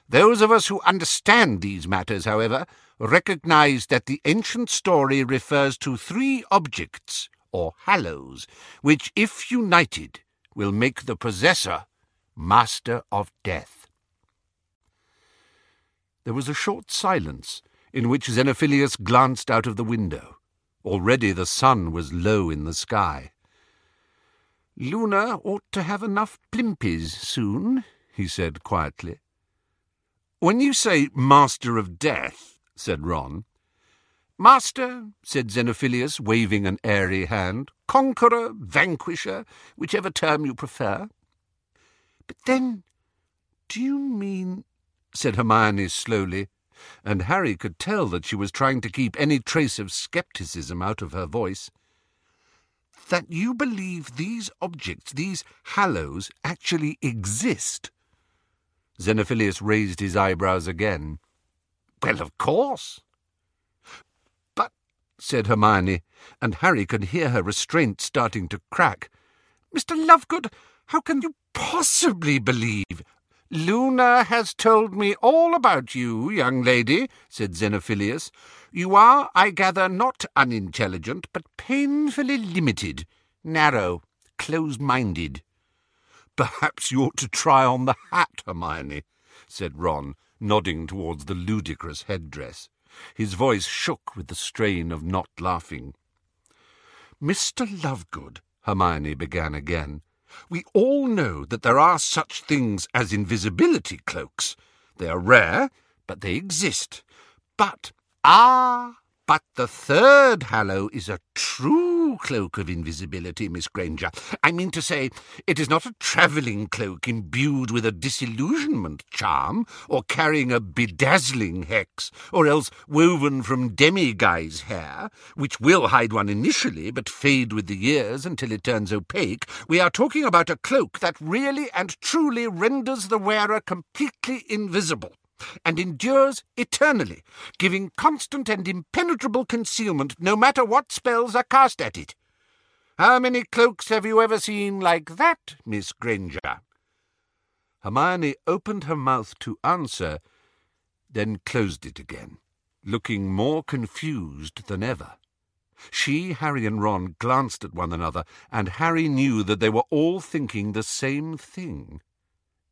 Those 0.07 0.41
of 0.41 0.51
us 0.51 0.67
who 0.67 0.81
understand 0.81 1.61
these 1.61 1.87
matters, 1.87 2.25
however, 2.25 2.65
recognize 2.99 3.85
that 3.87 4.07
the 4.07 4.21
ancient 4.25 4.69
story 4.69 5.23
refers 5.23 5.77
to 5.79 5.97
three 5.97 6.43
objects, 6.51 7.29
or 7.51 7.73
hallows, 7.85 8.47
which, 8.81 9.11
if 9.15 9.51
united, 9.51 10.21
will 10.55 10.71
make 10.71 11.05
the 11.05 11.15
possessor 11.15 11.85
master 12.35 13.03
of 13.11 13.31
death. 13.43 13.87
There 16.23 16.33
was 16.33 16.49
a 16.49 16.53
short 16.53 16.91
silence, 16.91 17.61
in 17.93 18.09
which 18.09 18.27
Xenophilius 18.29 18.95
glanced 19.01 19.49
out 19.49 19.67
of 19.67 19.75
the 19.75 19.83
window. 19.83 20.37
Already 20.85 21.31
the 21.31 21.45
sun 21.45 21.91
was 21.91 22.13
low 22.13 22.49
in 22.49 22.65
the 22.65 22.73
sky. 22.73 23.31
Luna 24.79 25.39
ought 25.43 25.63
to 25.73 25.83
have 25.83 26.01
enough 26.01 26.39
plimpies 26.51 27.11
soon, 27.11 27.83
he 28.13 28.27
said 28.29 28.63
quietly. 28.63 29.19
When 30.39 30.61
you 30.61 30.71
say 30.71 31.09
Master 31.13 31.77
of 31.77 31.99
Death, 31.99 32.57
said 32.77 33.05
Ron. 33.05 33.43
Master, 34.37 35.09
said 35.21 35.51
Xenophilius, 35.51 36.17
waving 36.17 36.65
an 36.65 36.77
airy 36.81 37.25
hand. 37.25 37.71
Conqueror, 37.89 38.53
vanquisher, 38.53 39.43
whichever 39.75 40.09
term 40.09 40.45
you 40.45 40.55
prefer. 40.55 41.09
But 42.25 42.37
then, 42.45 42.83
do 43.67 43.81
you 43.81 43.99
mean, 43.99 44.63
said 45.13 45.35
Hermione 45.35 45.89
slowly, 45.89 46.47
and 47.03 47.23
Harry 47.23 47.57
could 47.57 47.79
tell 47.79 48.05
that 48.07 48.25
she 48.25 48.37
was 48.37 48.49
trying 48.49 48.79
to 48.79 48.89
keep 48.89 49.19
any 49.19 49.39
trace 49.39 49.77
of 49.77 49.91
scepticism 49.91 50.81
out 50.81 51.01
of 51.01 51.11
her 51.11 51.25
voice, 51.25 51.69
that 53.07 53.31
you 53.31 53.53
believe 53.53 54.17
these 54.17 54.49
objects, 54.61 55.13
these 55.13 55.43
hallows, 55.63 56.29
actually 56.43 56.97
exist? 57.01 57.91
Xenophilius 59.01 59.61
raised 59.61 59.99
his 60.01 60.15
eyebrows 60.15 60.67
again. 60.67 61.19
Well, 62.03 62.21
of 62.21 62.37
course. 62.37 63.01
But, 64.55 64.71
said 65.19 65.47
Hermione, 65.47 66.01
and 66.41 66.55
Harry 66.55 66.85
could 66.85 67.05
hear 67.05 67.29
her 67.29 67.41
restraint 67.41 68.01
starting 68.01 68.47
to 68.49 68.61
crack, 68.69 69.09
Mr. 69.75 69.95
Lovegood, 69.95 70.51
how 70.87 71.01
can 71.01 71.21
you 71.21 71.35
possibly 71.53 72.39
believe? 72.39 73.03
Luna 73.51 74.25
has 74.25 74.53
told 74.53 74.93
me 74.93 75.15
all 75.23 75.55
about 75.55 75.95
you, 75.95 76.29
young 76.29 76.61
lady, 76.61 77.09
said 77.29 77.55
Xenophilius. 77.55 78.29
You 78.71 78.95
are, 78.95 79.31
I 79.33 79.49
gather, 79.49 79.89
not 79.89 80.23
unintelligent, 80.35 81.25
but 81.33 81.45
painfully 81.57 82.37
limited, 82.37 83.07
narrow, 83.43 84.03
close-minded. 84.37 85.41
Perhaps 86.35 86.91
you 86.91 87.01
ought 87.01 87.17
to 87.17 87.27
try 87.27 87.65
on 87.65 87.85
the 87.85 87.95
hat, 88.11 88.43
Hermione, 88.45 89.01
said 89.47 89.79
Ron, 89.79 90.13
nodding 90.39 90.85
towards 90.85 91.25
the 91.25 91.33
ludicrous 91.33 92.03
headdress. 92.03 92.69
His 93.15 93.33
voice 93.33 93.65
shook 93.65 94.15
with 94.15 94.27
the 94.27 94.35
strain 94.35 94.91
of 94.91 95.01
not 95.01 95.29
laughing. 95.39 95.95
Mr. 97.21 97.67
Lovegood, 97.81 98.41
Hermione 98.61 99.15
began 99.15 99.55
again, 99.55 100.01
we 100.49 100.63
all 100.73 101.07
know 101.07 101.45
that 101.45 101.61
there 101.61 101.79
are 101.79 101.99
such 101.99 102.41
things 102.43 102.87
as 102.93 103.13
invisibility 103.13 103.99
cloaks. 104.05 104.55
They 104.97 105.07
are 105.07 105.19
rare, 105.19 105.69
but 106.07 106.21
they 106.21 106.35
exist. 106.35 107.03
But, 107.57 107.91
ah, 108.23 108.97
but 109.27 109.43
the 109.55 109.67
third 109.67 110.43
hallow 110.43 110.89
is 110.93 111.09
a 111.09 111.19
true 111.35 111.98
cloak 112.17 112.57
of 112.57 112.69
invisibility, 112.69 113.49
Miss 113.49 113.67
Granger. 113.67 114.09
I 114.43 114.51
mean 114.51 114.71
to 114.71 114.81
say, 114.81 115.09
it 115.47 115.59
is 115.59 115.69
not 115.69 115.85
a 115.85 115.93
travelling 115.99 116.67
cloak 116.67 117.07
imbued 117.07 117.71
with 117.71 117.85
a 117.85 117.91
disillusionment 117.91 119.03
charm, 119.11 119.65
or 119.87 120.03
carrying 120.03 120.51
a 120.51 120.59
bedazzling 120.59 121.63
hex, 121.63 122.11
or 122.33 122.47
else 122.47 122.69
woven 122.87 123.43
from 123.43 123.75
demi-guise 123.75 124.61
hair, 124.61 125.09
which 125.35 125.59
will 125.59 125.87
hide 125.87 126.13
one 126.13 126.29
initially, 126.29 126.91
but 126.91 127.09
fade 127.09 127.53
with 127.53 127.67
the 127.67 127.75
years 127.75 128.25
until 128.25 128.51
it 128.51 128.63
turns 128.63 128.91
opaque. 128.91 129.45
We 129.67 129.79
are 129.79 129.89
talking 129.89 130.23
about 130.23 130.49
a 130.49 130.57
cloak 130.57 130.99
that 130.99 131.19
really 131.19 131.69
and 131.73 131.99
truly 132.01 132.47
renders 132.47 133.07
the 133.07 133.17
wearer 133.17 133.61
completely 133.61 134.45
invisible 134.49 135.13
and 135.65 135.79
endures 135.79 136.43
eternally, 136.57 137.23
giving 137.57 137.91
constant 137.97 138.49
and 138.49 138.67
impenetrable 138.67 139.45
concealment 139.45 140.15
no 140.19 140.35
matter 140.35 140.63
what 140.63 140.91
spells 140.91 141.35
are 141.35 141.43
cast 141.43 141.81
at 141.81 141.97
it. 141.97 142.15
How 142.97 143.19
many 143.19 143.43
cloaks 143.43 143.89
have 143.89 144.05
you 144.05 144.21
ever 144.21 144.39
seen 144.39 144.79
like 144.79 145.15
that, 145.15 145.55
Miss 145.65 145.93
Granger? 145.93 146.61
Hermione 147.81 148.35
opened 148.45 148.83
her 148.85 148.95
mouth 148.95 149.39
to 149.39 149.57
answer, 149.63 150.19
then 151.09 151.39
closed 151.45 151.85
it 151.85 151.97
again, 151.97 152.39
looking 152.83 153.31
more 153.31 153.63
confused 153.63 154.67
than 154.67 154.83
ever. 154.83 155.13
She, 155.91 156.33
Harry, 156.33 156.65
and 156.65 156.83
Ron 156.83 157.15
glanced 157.19 157.63
at 157.63 157.73
one 157.73 157.93
another, 157.93 158.25
and 158.51 158.67
Harry 158.67 159.07
knew 159.07 159.43
that 159.43 159.61
they 159.61 159.69
were 159.69 159.85
all 159.89 160.19
thinking 160.19 160.73
the 160.73 160.83
same 160.83 161.37
thing. 161.37 162.01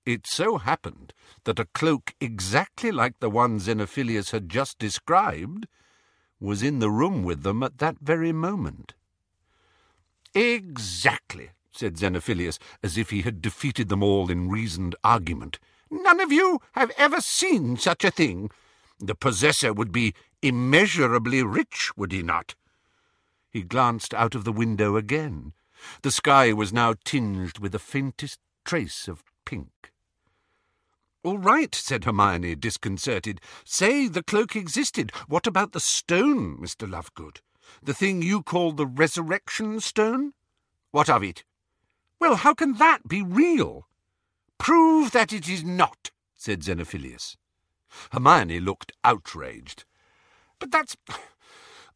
It 0.08 0.26
so 0.26 0.58
happened 0.58 1.12
that 1.44 1.60
a 1.60 1.68
cloak 1.74 2.14
exactly 2.22 2.94
like 2.94 3.20
the 3.20 3.30
one 3.30 3.60
Xenophilius 3.60 4.32
had 4.32 4.48
just 4.48 4.80
described 4.80 5.68
was 6.40 6.64
in 6.64 6.80
the 6.80 6.90
room 6.90 7.24
with 7.24 7.44
them 7.44 7.62
at 7.62 7.80
that 7.80 7.98
very 8.00 8.32
moment. 8.32 8.94
Exactly, 10.34 11.50
said 11.74 11.98
Xenophilius, 11.98 12.58
as 12.82 12.98
if 12.98 13.10
he 13.10 13.24
had 13.24 13.42
defeated 13.42 13.90
them 13.90 14.02
all 14.02 14.32
in 14.32 14.50
reasoned 14.50 14.96
argument. 15.04 15.60
None 15.92 16.22
of 16.22 16.32
you 16.32 16.62
have 16.72 16.94
ever 16.98 17.20
seen 17.20 17.76
such 17.76 18.06
a 18.06 18.10
thing. 18.10 18.50
The 19.00 19.14
possessor 19.14 19.74
would 19.74 19.92
be 19.92 20.14
immeasurably 20.42 21.44
rich, 21.44 21.92
would 21.98 22.14
he 22.14 22.24
not? 22.24 22.56
He 23.50 23.62
glanced 23.62 24.14
out 24.14 24.36
of 24.36 24.46
the 24.46 24.54
window 24.54 24.96
again. 24.96 25.52
The 26.02 26.12
sky 26.12 26.54
was 26.54 26.72
now 26.72 26.94
tinged 27.04 27.60
with 27.60 27.74
the 27.74 27.78
faintest 27.78 28.40
trace 28.64 29.10
of 29.10 29.22
pink. 29.44 29.68
All 31.28 31.38
right, 31.38 31.76
said 31.76 32.06
Hermione, 32.06 32.56
disconcerted. 32.56 33.42
Say 33.66 34.08
the 34.08 34.24
cloak 34.24 34.56
existed. 34.56 35.12
What 35.28 35.46
about 35.46 35.74
the 35.74 35.82
stone, 35.82 36.56
Mr. 36.58 36.90
Lovegood? 36.90 37.42
The 37.84 37.94
thing 37.94 38.22
you 38.22 38.42
call 38.42 38.72
the 38.72 38.86
resurrection 38.86 39.82
stone? 39.82 40.32
What 40.92 41.10
of 41.10 41.24
it? 41.24 41.44
Well, 42.18 42.36
how 42.36 42.54
can 42.54 42.76
that 42.76 43.10
be 43.10 43.22
real? 43.22 43.90
Prove 44.58 45.12
that 45.12 45.34
it 45.34 45.50
is 45.50 45.66
not, 45.66 46.12
said 46.34 46.62
Xenophilius. 46.62 47.36
Hermione 48.14 48.62
looked 48.62 48.94
outraged. 49.04 49.84
But 50.60 50.72
that's... 50.72 50.96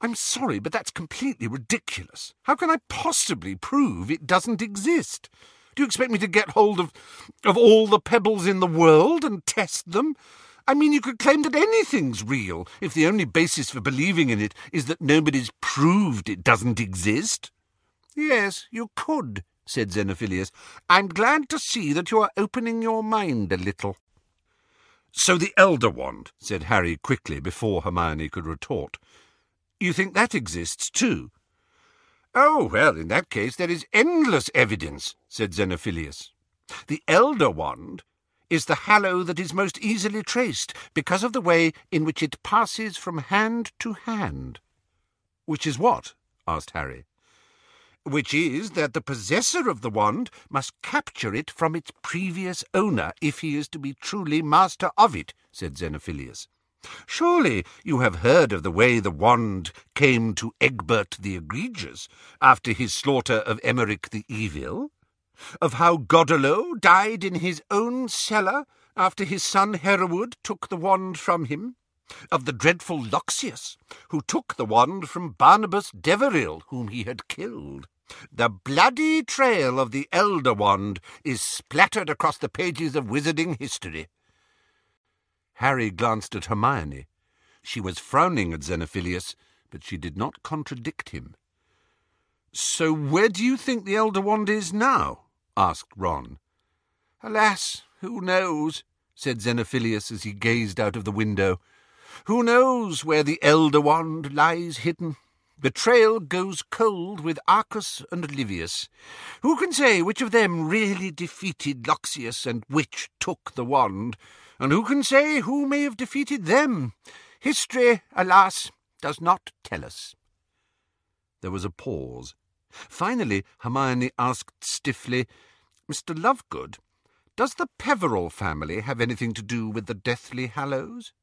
I'm 0.02 0.16
sorry, 0.16 0.60
but 0.60 0.74
that's 0.74 0.92
completely 0.92 1.48
ridiculous. 1.48 2.34
How 2.42 2.56
can 2.56 2.70
I 2.70 2.80
possibly 2.90 3.56
prove 3.56 4.12
it 4.12 4.28
doesn't 4.28 4.62
exist? 4.62 5.30
Do 5.76 5.84
you 5.84 5.86
expect 5.88 6.12
me 6.12 6.18
to 6.20 6.28
get 6.28 6.52
hold 6.52 6.80
of, 6.80 6.92
of 7.46 7.58
all 7.58 7.88
the 7.88 8.00
pebbles 8.00 8.46
in 8.46 8.60
the 8.60 8.68
world 8.68 9.24
and 9.24 9.46
test 9.46 9.92
them? 9.92 10.16
I 10.68 10.74
mean, 10.74 10.94
you 10.94 11.02
could 11.02 11.20
claim 11.20 11.42
that 11.44 11.56
anything's 11.56 12.24
real 12.24 12.68
if 12.80 12.94
the 12.94 13.08
only 13.08 13.26
basis 13.26 13.72
for 13.72 13.82
believing 13.82 14.30
in 14.30 14.40
it 14.40 14.54
is 14.72 14.86
that 14.86 15.02
nobody's 15.02 15.52
proved 15.60 16.30
it 16.30 16.44
doesn't 16.44 16.80
exist. 16.80 17.52
Yes, 18.16 18.68
you 18.72 18.92
could, 18.96 19.44
said 19.66 19.90
Xenophilius. 19.90 20.52
I'm 20.90 21.08
glad 21.08 21.50
to 21.50 21.60
see 21.60 21.94
that 21.94 22.12
you 22.12 22.20
are 22.22 22.32
opening 22.38 22.82
your 22.82 23.04
mind 23.04 23.52
a 23.52 23.58
little. 23.58 23.98
So 25.12 25.38
the 25.38 25.54
Elder 25.58 25.90
Wand, 25.90 26.32
said 26.40 26.64
Harry 26.64 26.98
quickly 26.98 27.40
before 27.40 27.82
Hermione 27.82 28.30
could 28.30 28.46
retort. 28.46 28.98
You 29.80 29.94
think 29.94 30.14
that 30.14 30.36
exists 30.36 30.90
too? 30.90 31.32
Oh, 32.34 32.70
well, 32.72 32.96
in 32.96 33.10
that 33.10 33.30
case 33.30 33.58
there 33.58 33.70
is 33.70 33.86
endless 33.92 34.50
evidence, 34.56 35.16
said 35.28 35.52
Xenophilius. 35.52 36.32
The 36.88 37.04
Elder 37.08 37.50
Wand 37.50 38.04
is 38.50 38.66
the 38.66 38.76
hallow 38.76 39.24
that 39.24 39.40
is 39.40 39.54
most 39.54 39.80
easily 39.80 40.24
traced, 40.24 40.74
because 40.94 41.24
of 41.24 41.34
the 41.34 41.42
way 41.42 41.72
in 41.90 42.04
which 42.04 42.22
it 42.22 42.42
passes 42.44 42.98
from 42.98 43.18
hand 43.18 43.72
to 43.80 43.94
hand. 43.94 44.60
Which 45.46 45.66
is 45.66 45.80
what? 45.80 46.14
asked 46.48 46.72
Harry. 46.72 47.06
Which 48.04 48.34
is 48.34 48.72
that 48.72 48.94
the 48.94 49.02
possessor 49.02 49.70
of 49.70 49.82
the 49.82 49.90
wand 49.90 50.30
must 50.50 50.82
capture 50.82 51.36
it 51.36 51.52
from 51.52 51.76
its 51.76 51.92
previous 52.02 52.64
owner 52.74 53.14
if 53.22 53.40
he 53.40 53.56
is 53.56 53.68
to 53.70 53.80
be 53.80 53.94
truly 53.94 54.42
master 54.42 54.92
of 54.98 55.16
it, 55.16 55.34
said 55.52 55.76
Xenophilius. 55.76 56.48
Surely 57.06 57.64
you 57.84 58.00
have 58.00 58.16
heard 58.16 58.52
of 58.52 58.64
the 58.64 58.72
way 58.72 59.00
the 59.00 59.12
wand 59.12 59.72
came 59.94 60.34
to 60.34 60.54
Egbert 60.60 61.18
the 61.20 61.36
Egregious 61.36 62.08
after 62.42 62.72
his 62.72 62.94
slaughter 62.94 63.40
of 63.40 63.60
Emeric 63.64 64.10
the 64.10 64.26
Evil? 64.28 64.92
Of 65.62 65.74
how 65.74 65.98
Godelot 65.98 66.82
died 66.82 67.24
in 67.24 67.36
his 67.36 67.62
own 67.70 68.10
cellar 68.10 68.66
after 68.96 69.24
his 69.24 69.44
son 69.44 69.76
Hereward 69.76 70.38
took 70.44 70.70
the 70.70 70.78
wand 70.78 71.20
from 71.20 71.46
him? 71.46 71.76
Of 72.32 72.46
the 72.46 72.54
dreadful 72.54 73.04
Loxias, 73.04 73.78
who 74.10 74.22
took 74.22 74.56
the 74.56 74.66
wand 74.66 75.10
from 75.10 75.34
Barnabas 75.34 75.92
Deverill, 75.92 76.62
whom 76.70 76.88
he 76.88 77.04
had 77.04 77.28
killed? 77.28 77.88
The 78.32 78.50
bloody 78.50 79.24
trail 79.24 79.80
of 79.80 79.92
the 79.92 80.08
Elder 80.12 80.54
Wand 80.54 81.00
is 81.24 81.42
splattered 81.42 82.10
across 82.10 82.38
the 82.38 82.50
pages 82.50 82.96
of 82.96 83.06
wizarding 83.06 83.58
history. 83.60 84.08
Harry 85.62 85.92
glanced 85.92 86.36
at 86.36 86.46
Hermione. 86.46 87.06
She 87.62 87.80
was 87.80 88.00
frowning 88.00 88.52
at 88.52 88.64
Xenophilius, 88.64 89.36
but 89.70 89.84
she 89.84 89.96
did 89.96 90.18
not 90.18 90.42
contradict 90.42 91.10
him. 91.10 91.36
So 92.52 92.92
where 92.92 93.30
do 93.30 93.46
you 93.46 93.58
think 93.58 93.86
the 93.86 93.96
Elder 93.96 94.22
Wand 94.22 94.50
is 94.50 94.74
now? 94.74 95.26
asked 95.56 95.92
Ron. 95.96 96.40
Alas, 97.22 97.84
who 98.00 98.22
knows? 98.22 98.84
said 99.14 99.40
Xenophilius 99.40 100.12
as 100.12 100.24
he 100.24 100.34
gazed 100.34 100.80
out 100.80 100.96
of 100.96 101.06
the 101.06 101.12
window. 101.12 101.60
Who 102.26 102.42
knows 102.42 103.06
where 103.06 103.22
the 103.22 103.38
Elder 103.44 103.82
Wand 103.82 104.34
lies 104.34 104.78
hidden? 104.78 105.16
Betrayal 105.62 106.20
goes 106.20 106.64
cold 106.64 107.20
with 107.20 107.38
Arcus 107.48 108.04
and 108.12 108.36
Livius. 108.36 108.90
Who 109.44 109.56
can 109.58 109.72
say 109.72 110.02
which 110.02 110.20
of 110.20 110.32
them 110.32 110.68
really 110.68 111.12
defeated 111.12 111.84
Loxias 111.84 112.48
and 112.48 112.64
which 112.68 113.12
took 113.20 113.54
the 113.54 113.64
wand? 113.64 114.18
And 114.60 114.72
who 114.72 114.84
can 114.84 115.04
say 115.04 115.42
who 115.42 115.68
may 115.68 115.84
have 115.84 115.98
defeated 115.98 116.46
them? 116.46 116.94
History, 117.40 118.02
alas, 118.16 118.72
does 119.02 119.22
not 119.22 119.52
tell 119.64 119.86
us. 119.86 120.16
There 121.42 121.52
was 121.52 121.66
a 121.66 121.70
pause. 121.70 122.34
Finally, 122.72 123.44
Hermione 123.60 124.10
asked 124.18 124.64
stiffly, 124.64 125.28
Mr. 125.92 126.16
Lovegood, 126.16 126.78
does 127.36 127.54
the 127.54 127.68
Peverell 127.78 128.32
family 128.32 128.82
have 128.82 129.00
anything 129.00 129.34
to 129.34 129.44
do 129.44 129.70
with 129.70 129.86
the 129.86 129.94
Deathly 129.94 130.48
Hallows? 130.48 131.14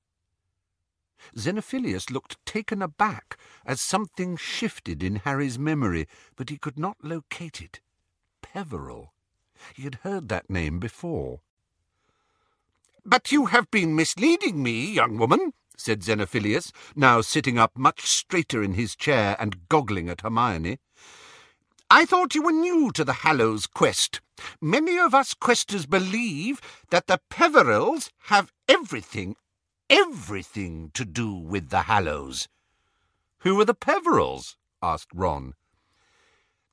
Xenophilius 1.37 2.11
looked 2.11 2.45
taken 2.45 2.83
aback 2.83 3.37
as 3.65 3.81
something 3.81 4.37
shifted 4.37 5.03
in 5.03 5.17
Harry's 5.17 5.59
memory, 5.59 6.07
but 6.37 6.51
he 6.51 6.59
could 6.59 6.79
not 6.79 6.97
locate 7.03 7.61
it. 7.61 7.81
Peverell. 8.43 9.13
He 9.75 9.83
had 9.83 9.97
heard 9.97 10.29
that 10.29 10.49
name 10.49 10.79
before. 10.79 11.41
But 13.05 13.33
you 13.33 13.47
have 13.47 13.71
been 13.71 13.97
misleading 13.97 14.63
me, 14.63 14.93
young 14.93 15.19
woman, 15.19 15.53
said 15.77 16.03
Xenophilius, 16.03 16.73
now 16.95 17.21
sitting 17.21 17.59
up 17.59 17.77
much 17.77 18.03
straighter 18.03 18.63
in 18.63 18.75
his 18.75 18.95
chair 18.95 19.37
and 19.39 19.69
goggling 19.69 20.09
at 20.09 20.21
Hermione. 20.21 20.79
I 21.91 22.05
thought 22.05 22.35
you 22.35 22.43
were 22.43 22.53
new 22.53 22.91
to 22.93 23.05
the 23.05 23.25
Hallows 23.25 23.67
quest. 23.67 24.21
Many 24.61 24.99
of 24.99 25.15
us 25.15 25.35
questers 25.35 25.89
believe 25.89 26.61
that 26.91 27.07
the 27.07 27.21
Peverells 27.31 28.11
have 28.25 28.53
everything, 28.69 29.37
everything 29.91 30.91
to 30.95 31.05
do 31.05 31.35
with 31.35 31.71
the 31.71 31.83
Hallows. 31.83 32.49
Who 33.41 33.61
are 33.61 33.65
the 33.65 33.75
Peverells? 33.75 34.57
asked 34.83 35.11
Ron. 35.15 35.55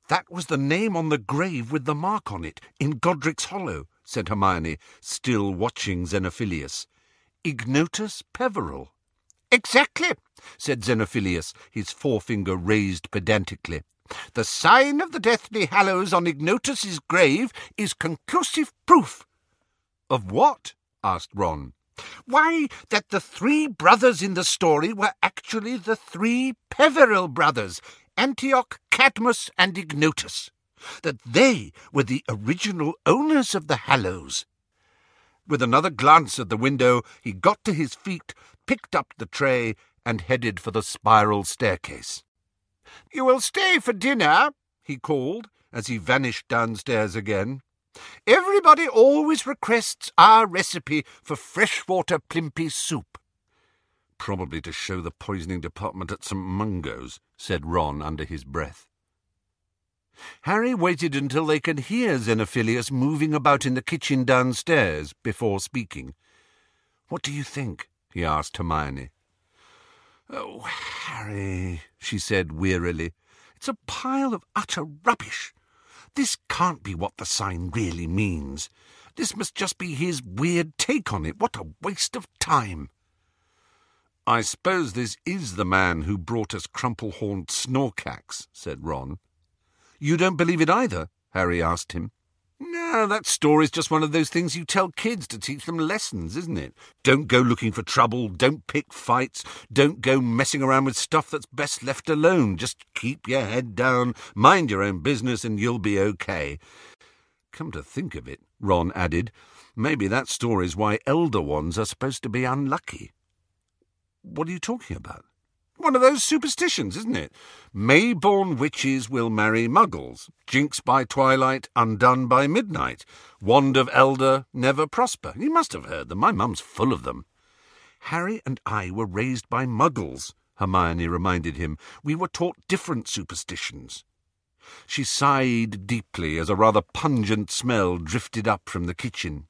That 0.08 0.30
was 0.30 0.46
the 0.46 0.56
name 0.56 0.96
on 0.96 1.08
the 1.08 1.18
grave 1.18 1.72
with 1.72 1.84
the 1.84 1.94
mark 1.94 2.30
on 2.30 2.44
it, 2.44 2.60
in 2.78 2.98
Godric's 2.98 3.46
Hollow, 3.46 3.86
said 4.04 4.28
Hermione, 4.28 4.78
still 5.00 5.52
watching 5.52 6.06
Xenophilius. 6.06 6.86
Ignotus 7.42 8.22
Peverell. 8.32 8.92
Exactly, 9.50 10.12
said 10.58 10.82
Xenophilius, 10.82 11.52
his 11.70 11.90
forefinger 11.90 12.56
raised 12.56 13.10
pedantically. 13.10 13.82
The 14.34 14.44
sign 14.44 15.00
of 15.00 15.10
the 15.12 15.18
Deathly 15.18 15.66
Hallows 15.66 16.12
on 16.12 16.26
Ignotus's 16.26 17.00
grave 17.00 17.52
is 17.76 17.92
conclusive 17.92 18.72
proof. 18.86 19.26
Of 20.08 20.30
what? 20.30 20.74
asked 21.02 21.30
Ron. 21.34 21.72
Why, 22.26 22.68
that 22.90 23.08
the 23.10 23.20
three 23.20 23.66
brothers 23.66 24.22
in 24.22 24.34
the 24.34 24.44
story 24.44 24.92
were 24.92 25.12
actually 25.22 25.76
the 25.76 25.96
three 25.96 26.54
Peverell 26.70 27.28
brothers, 27.28 27.80
Antioch, 28.16 28.80
Cadmus, 28.90 29.50
and 29.56 29.76
Ignotus. 29.76 30.50
That 31.02 31.22
they 31.24 31.72
were 31.92 32.02
the 32.02 32.24
original 32.28 32.94
owners 33.06 33.54
of 33.54 33.66
the 33.66 33.76
Hallows. 33.76 34.46
With 35.48 35.62
another 35.62 35.90
glance 35.90 36.38
at 36.38 36.48
the 36.48 36.56
window, 36.56 37.02
he 37.22 37.32
got 37.32 37.62
to 37.64 37.72
his 37.72 37.94
feet, 37.94 38.34
picked 38.66 38.96
up 38.96 39.14
the 39.16 39.26
tray, 39.26 39.74
and 40.04 40.22
headed 40.22 40.60
for 40.60 40.70
the 40.70 40.82
spiral 40.82 41.44
staircase. 41.44 42.22
You 43.12 43.24
will 43.24 43.40
stay 43.40 43.78
for 43.78 43.92
dinner, 43.92 44.50
he 44.82 44.96
called, 44.96 45.48
as 45.72 45.86
he 45.86 45.98
vanished 45.98 46.48
downstairs 46.48 47.14
again. 47.14 47.60
Everybody 48.26 48.88
always 48.88 49.46
requests 49.46 50.10
our 50.18 50.46
recipe 50.46 51.04
for 51.22 51.36
freshwater 51.36 52.18
plimpy 52.18 52.70
soup. 52.70 53.18
Probably 54.18 54.60
to 54.62 54.72
show 54.72 55.00
the 55.00 55.10
poisoning 55.10 55.60
department 55.60 56.10
at 56.10 56.24
St. 56.24 56.40
Mungo's, 56.40 57.20
said 57.36 57.66
Ron 57.66 58.02
under 58.02 58.24
his 58.24 58.44
breath. 58.44 58.86
Harry 60.42 60.74
waited 60.74 61.14
until 61.14 61.44
they 61.44 61.60
could 61.60 61.80
hear 61.80 62.18
Xenophilius 62.18 62.90
moving 62.90 63.34
about 63.34 63.66
in 63.66 63.74
the 63.74 63.82
kitchen 63.82 64.24
downstairs 64.24 65.12
before 65.22 65.60
speaking. 65.60 66.14
What 67.08 67.22
do 67.22 67.32
you 67.32 67.42
think? 67.42 67.88
he 68.12 68.24
asked 68.24 68.56
Hermione. 68.56 69.10
Oh, 70.30 70.60
Harry, 70.60 71.82
she 71.98 72.18
said 72.18 72.52
wearily, 72.52 73.12
it's 73.54 73.68
a 73.68 73.76
pile 73.86 74.34
of 74.34 74.44
utter 74.56 74.84
rubbish. 74.84 75.52
This 76.16 76.38
can't 76.48 76.82
be 76.82 76.94
what 76.94 77.18
the 77.18 77.26
sign 77.26 77.70
really 77.74 78.06
means. 78.06 78.70
This 79.16 79.36
must 79.36 79.54
just 79.54 79.76
be 79.76 79.94
his 79.94 80.22
weird 80.22 80.76
take 80.78 81.12
on 81.12 81.26
it. 81.26 81.38
What 81.38 81.56
a 81.56 81.68
waste 81.82 82.16
of 82.16 82.26
time. 82.40 82.88
I 84.26 84.40
suppose 84.40 84.94
this 84.94 85.16
is 85.26 85.54
the 85.54 85.64
man 85.66 86.02
who 86.02 86.18
brought 86.18 86.54
us 86.54 86.66
crumple-horned 86.66 87.48
snorkacks, 87.48 88.48
said 88.50 88.84
Ron. 88.84 89.18
You 90.00 90.16
don't 90.16 90.36
believe 90.36 90.60
it 90.60 90.70
either? 90.70 91.10
Harry 91.30 91.62
asked 91.62 91.92
him. 91.92 92.10
No, 92.58 93.06
that 93.06 93.26
story's 93.26 93.70
just 93.70 93.90
one 93.90 94.02
of 94.02 94.12
those 94.12 94.30
things 94.30 94.56
you 94.56 94.64
tell 94.64 94.88
kids 94.88 95.26
to 95.28 95.38
teach 95.38 95.66
them 95.66 95.76
lessons, 95.76 96.36
isn't 96.38 96.56
it? 96.56 96.72
Don't 97.04 97.28
go 97.28 97.40
looking 97.40 97.70
for 97.70 97.82
trouble, 97.82 98.28
don't 98.28 98.66
pick 98.66 98.94
fights, 98.94 99.44
don't 99.70 100.00
go 100.00 100.22
messing 100.22 100.62
around 100.62 100.86
with 100.86 100.96
stuff 100.96 101.30
that's 101.30 101.44
best 101.46 101.82
left 101.82 102.08
alone. 102.08 102.56
Just 102.56 102.78
keep 102.94 103.28
your 103.28 103.42
head 103.42 103.74
down, 103.74 104.14
mind 104.34 104.70
your 104.70 104.82
own 104.82 105.00
business, 105.00 105.44
and 105.44 105.60
you'll 105.60 105.78
be 105.78 105.98
okay. 105.98 106.58
Come 107.52 107.70
to 107.72 107.82
think 107.82 108.14
of 108.14 108.26
it, 108.26 108.40
Ron 108.58 108.90
added, 108.94 109.32
maybe 109.74 110.08
that 110.08 110.28
story's 110.28 110.74
why 110.74 110.98
elder 111.06 111.42
ones 111.42 111.78
are 111.78 111.84
supposed 111.84 112.22
to 112.22 112.30
be 112.30 112.44
unlucky. 112.44 113.12
What 114.22 114.48
are 114.48 114.52
you 114.52 114.58
talking 114.58 114.96
about? 114.96 115.26
One 115.78 115.94
of 115.94 116.00
those 116.00 116.22
superstitions, 116.22 116.96
isn't 116.96 117.16
it? 117.16 117.32
May-born 117.72 118.56
witches 118.56 119.10
will 119.10 119.30
marry 119.30 119.68
muggles. 119.68 120.28
Jinx 120.46 120.80
by 120.80 121.04
twilight, 121.04 121.68
undone 121.76 122.26
by 122.26 122.46
midnight. 122.46 123.04
Wand 123.40 123.76
of 123.76 123.90
elder, 123.92 124.46
never 124.52 124.86
prosper. 124.86 125.34
You 125.36 125.52
must 125.52 125.72
have 125.72 125.84
heard 125.84 126.08
them. 126.08 126.18
My 126.18 126.32
mum's 126.32 126.60
full 126.60 126.92
of 126.92 127.02
them. 127.02 127.26
Harry 128.00 128.40
and 128.46 128.60
I 128.64 128.90
were 128.90 129.06
raised 129.06 129.48
by 129.48 129.66
muggles, 129.66 130.32
Hermione 130.56 131.08
reminded 131.08 131.56
him. 131.56 131.76
We 132.02 132.14
were 132.14 132.28
taught 132.28 132.56
different 132.68 133.08
superstitions. 133.08 134.04
She 134.86 135.04
sighed 135.04 135.86
deeply 135.86 136.38
as 136.38 136.48
a 136.48 136.56
rather 136.56 136.82
pungent 136.82 137.50
smell 137.50 137.98
drifted 137.98 138.48
up 138.48 138.68
from 138.68 138.86
the 138.86 138.94
kitchen. 138.94 139.46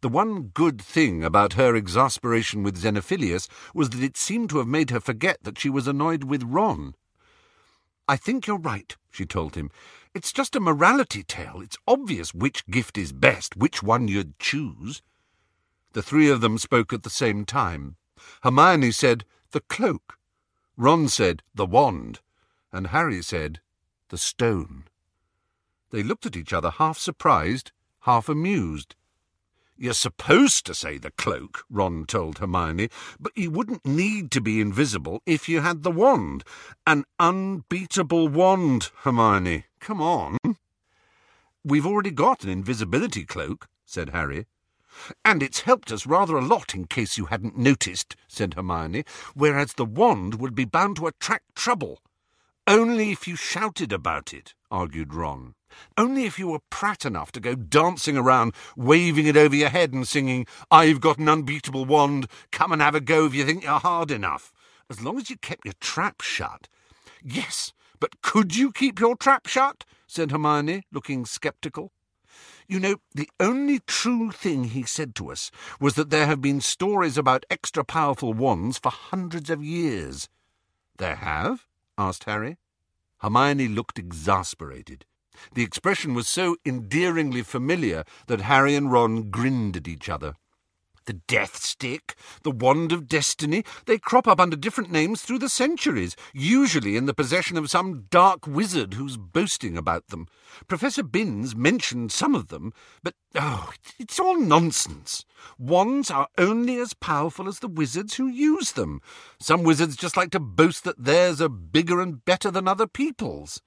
The 0.00 0.08
one 0.08 0.50
good 0.54 0.80
thing 0.80 1.24
about 1.24 1.54
her 1.54 1.74
exasperation 1.74 2.62
with 2.62 2.80
Xenophilius 2.80 3.48
was 3.74 3.90
that 3.90 4.02
it 4.02 4.16
seemed 4.16 4.50
to 4.50 4.58
have 4.58 4.68
made 4.68 4.90
her 4.90 5.00
forget 5.00 5.38
that 5.42 5.58
she 5.58 5.70
was 5.70 5.88
annoyed 5.88 6.24
with 6.24 6.42
Ron. 6.42 6.94
I 8.06 8.16
think 8.16 8.46
you're 8.46 8.58
right, 8.58 8.94
she 9.10 9.24
told 9.24 9.54
him. 9.54 9.70
It's 10.14 10.32
just 10.32 10.54
a 10.54 10.60
morality 10.60 11.22
tale. 11.22 11.60
It's 11.60 11.78
obvious 11.88 12.34
which 12.34 12.66
gift 12.66 12.98
is 12.98 13.12
best, 13.12 13.56
which 13.56 13.82
one 13.82 14.08
you'd 14.08 14.38
choose. 14.38 15.02
The 15.92 16.02
three 16.02 16.28
of 16.28 16.40
them 16.40 16.58
spoke 16.58 16.92
at 16.92 17.02
the 17.02 17.10
same 17.10 17.44
time. 17.44 17.96
Hermione 18.42 18.92
said, 18.92 19.24
the 19.52 19.60
cloak. 19.60 20.18
Ron 20.76 21.08
said, 21.08 21.42
the 21.54 21.66
wand. 21.66 22.20
And 22.72 22.88
Harry 22.88 23.22
said, 23.22 23.60
the 24.08 24.18
stone. 24.18 24.84
They 25.90 26.02
looked 26.02 26.26
at 26.26 26.36
each 26.36 26.52
other 26.52 26.70
half 26.70 26.98
surprised, 26.98 27.72
half 28.00 28.28
amused. 28.28 28.96
You're 29.76 29.94
supposed 29.94 30.66
to 30.66 30.74
say 30.74 30.98
the 30.98 31.10
cloak, 31.10 31.64
Ron 31.68 32.06
told 32.06 32.38
Hermione, 32.38 32.90
but 33.18 33.36
you 33.36 33.50
wouldn't 33.50 33.84
need 33.84 34.30
to 34.30 34.40
be 34.40 34.60
invisible 34.60 35.20
if 35.26 35.48
you 35.48 35.62
had 35.62 35.82
the 35.82 35.90
wand. 35.90 36.44
An 36.86 37.04
unbeatable 37.18 38.28
wand, 38.28 38.90
Hermione. 39.02 39.64
Come 39.80 40.00
on. 40.00 40.38
We've 41.64 41.86
already 41.86 42.12
got 42.12 42.44
an 42.44 42.50
invisibility 42.50 43.24
cloak, 43.24 43.66
said 43.84 44.10
Harry. 44.10 44.46
And 45.24 45.42
it's 45.42 45.60
helped 45.60 45.90
us 45.90 46.06
rather 46.06 46.36
a 46.36 46.44
lot, 46.44 46.72
in 46.72 46.86
case 46.86 47.18
you 47.18 47.26
hadn't 47.26 47.58
noticed, 47.58 48.14
said 48.28 48.54
Hermione, 48.54 49.04
whereas 49.34 49.72
the 49.72 49.84
wand 49.84 50.36
would 50.36 50.54
be 50.54 50.64
bound 50.64 50.96
to 50.96 51.08
attract 51.08 51.56
trouble. 51.56 51.98
Only 52.66 53.12
if 53.12 53.28
you 53.28 53.36
shouted 53.36 53.92
about 53.92 54.32
it, 54.32 54.54
argued 54.70 55.12
Ron. 55.12 55.54
Only 55.98 56.24
if 56.24 56.38
you 56.38 56.48
were 56.48 56.60
prat 56.70 57.04
enough 57.04 57.30
to 57.32 57.40
go 57.40 57.54
dancing 57.54 58.16
around, 58.16 58.54
waving 58.74 59.26
it 59.26 59.36
over 59.36 59.54
your 59.54 59.68
head 59.68 59.92
and 59.92 60.08
singing, 60.08 60.46
I've 60.70 61.00
got 61.00 61.18
an 61.18 61.28
unbeatable 61.28 61.84
wand, 61.84 62.26
come 62.52 62.72
and 62.72 62.80
have 62.80 62.94
a 62.94 63.00
go 63.00 63.26
if 63.26 63.34
you 63.34 63.44
think 63.44 63.64
you're 63.64 63.80
hard 63.80 64.10
enough. 64.10 64.50
As 64.88 65.02
long 65.02 65.18
as 65.18 65.28
you 65.28 65.36
kept 65.36 65.66
your 65.66 65.74
trap 65.78 66.22
shut. 66.22 66.68
Yes, 67.22 67.74
but 68.00 68.22
could 68.22 68.56
you 68.56 68.72
keep 68.72 68.98
your 68.98 69.16
trap 69.16 69.46
shut? 69.46 69.84
said 70.06 70.30
Hermione, 70.30 70.84
looking 70.90 71.26
sceptical. 71.26 71.92
You 72.66 72.80
know, 72.80 72.96
the 73.14 73.28
only 73.38 73.80
true 73.80 74.30
thing 74.30 74.64
he 74.64 74.84
said 74.84 75.14
to 75.16 75.30
us 75.30 75.50
was 75.80 75.96
that 75.96 76.08
there 76.08 76.26
have 76.26 76.40
been 76.40 76.62
stories 76.62 77.18
about 77.18 77.44
extra 77.50 77.84
powerful 77.84 78.32
wands 78.32 78.78
for 78.78 78.90
hundreds 78.90 79.50
of 79.50 79.62
years. 79.62 80.30
There 80.96 81.16
have? 81.16 81.66
Asked 81.96 82.24
Harry. 82.24 82.58
Hermione 83.18 83.68
looked 83.68 83.98
exasperated. 83.98 85.06
The 85.54 85.62
expression 85.62 86.14
was 86.14 86.28
so 86.28 86.56
endearingly 86.64 87.42
familiar 87.42 88.04
that 88.26 88.42
Harry 88.42 88.74
and 88.74 88.90
Ron 88.92 89.30
grinned 89.30 89.76
at 89.76 89.88
each 89.88 90.08
other. 90.08 90.34
The 91.06 91.12
Death 91.12 91.62
Stick, 91.62 92.14
the 92.44 92.50
Wand 92.50 92.90
of 92.90 93.08
Destiny, 93.08 93.62
they 93.84 93.98
crop 93.98 94.26
up 94.26 94.40
under 94.40 94.56
different 94.56 94.90
names 94.90 95.20
through 95.20 95.38
the 95.38 95.50
centuries, 95.50 96.16
usually 96.32 96.96
in 96.96 97.04
the 97.04 97.12
possession 97.12 97.58
of 97.58 97.68
some 97.68 98.06
dark 98.08 98.46
wizard 98.46 98.94
who's 98.94 99.18
boasting 99.18 99.76
about 99.76 100.08
them. 100.08 100.28
Professor 100.66 101.02
Binns 101.02 101.54
mentioned 101.54 102.10
some 102.10 102.34
of 102.34 102.48
them, 102.48 102.72
but 103.02 103.14
oh, 103.34 103.70
it's 103.98 104.18
all 104.18 104.40
nonsense. 104.40 105.26
Wands 105.58 106.10
are 106.10 106.28
only 106.38 106.78
as 106.78 106.94
powerful 106.94 107.48
as 107.48 107.58
the 107.58 107.68
wizards 107.68 108.14
who 108.14 108.26
use 108.26 108.72
them. 108.72 109.02
Some 109.38 109.62
wizards 109.62 109.96
just 109.96 110.16
like 110.16 110.30
to 110.30 110.40
boast 110.40 110.84
that 110.84 111.04
theirs 111.04 111.40
are 111.42 111.50
bigger 111.50 112.00
and 112.00 112.24
better 112.24 112.50
than 112.50 112.66
other 112.66 112.86
people's. 112.86 113.60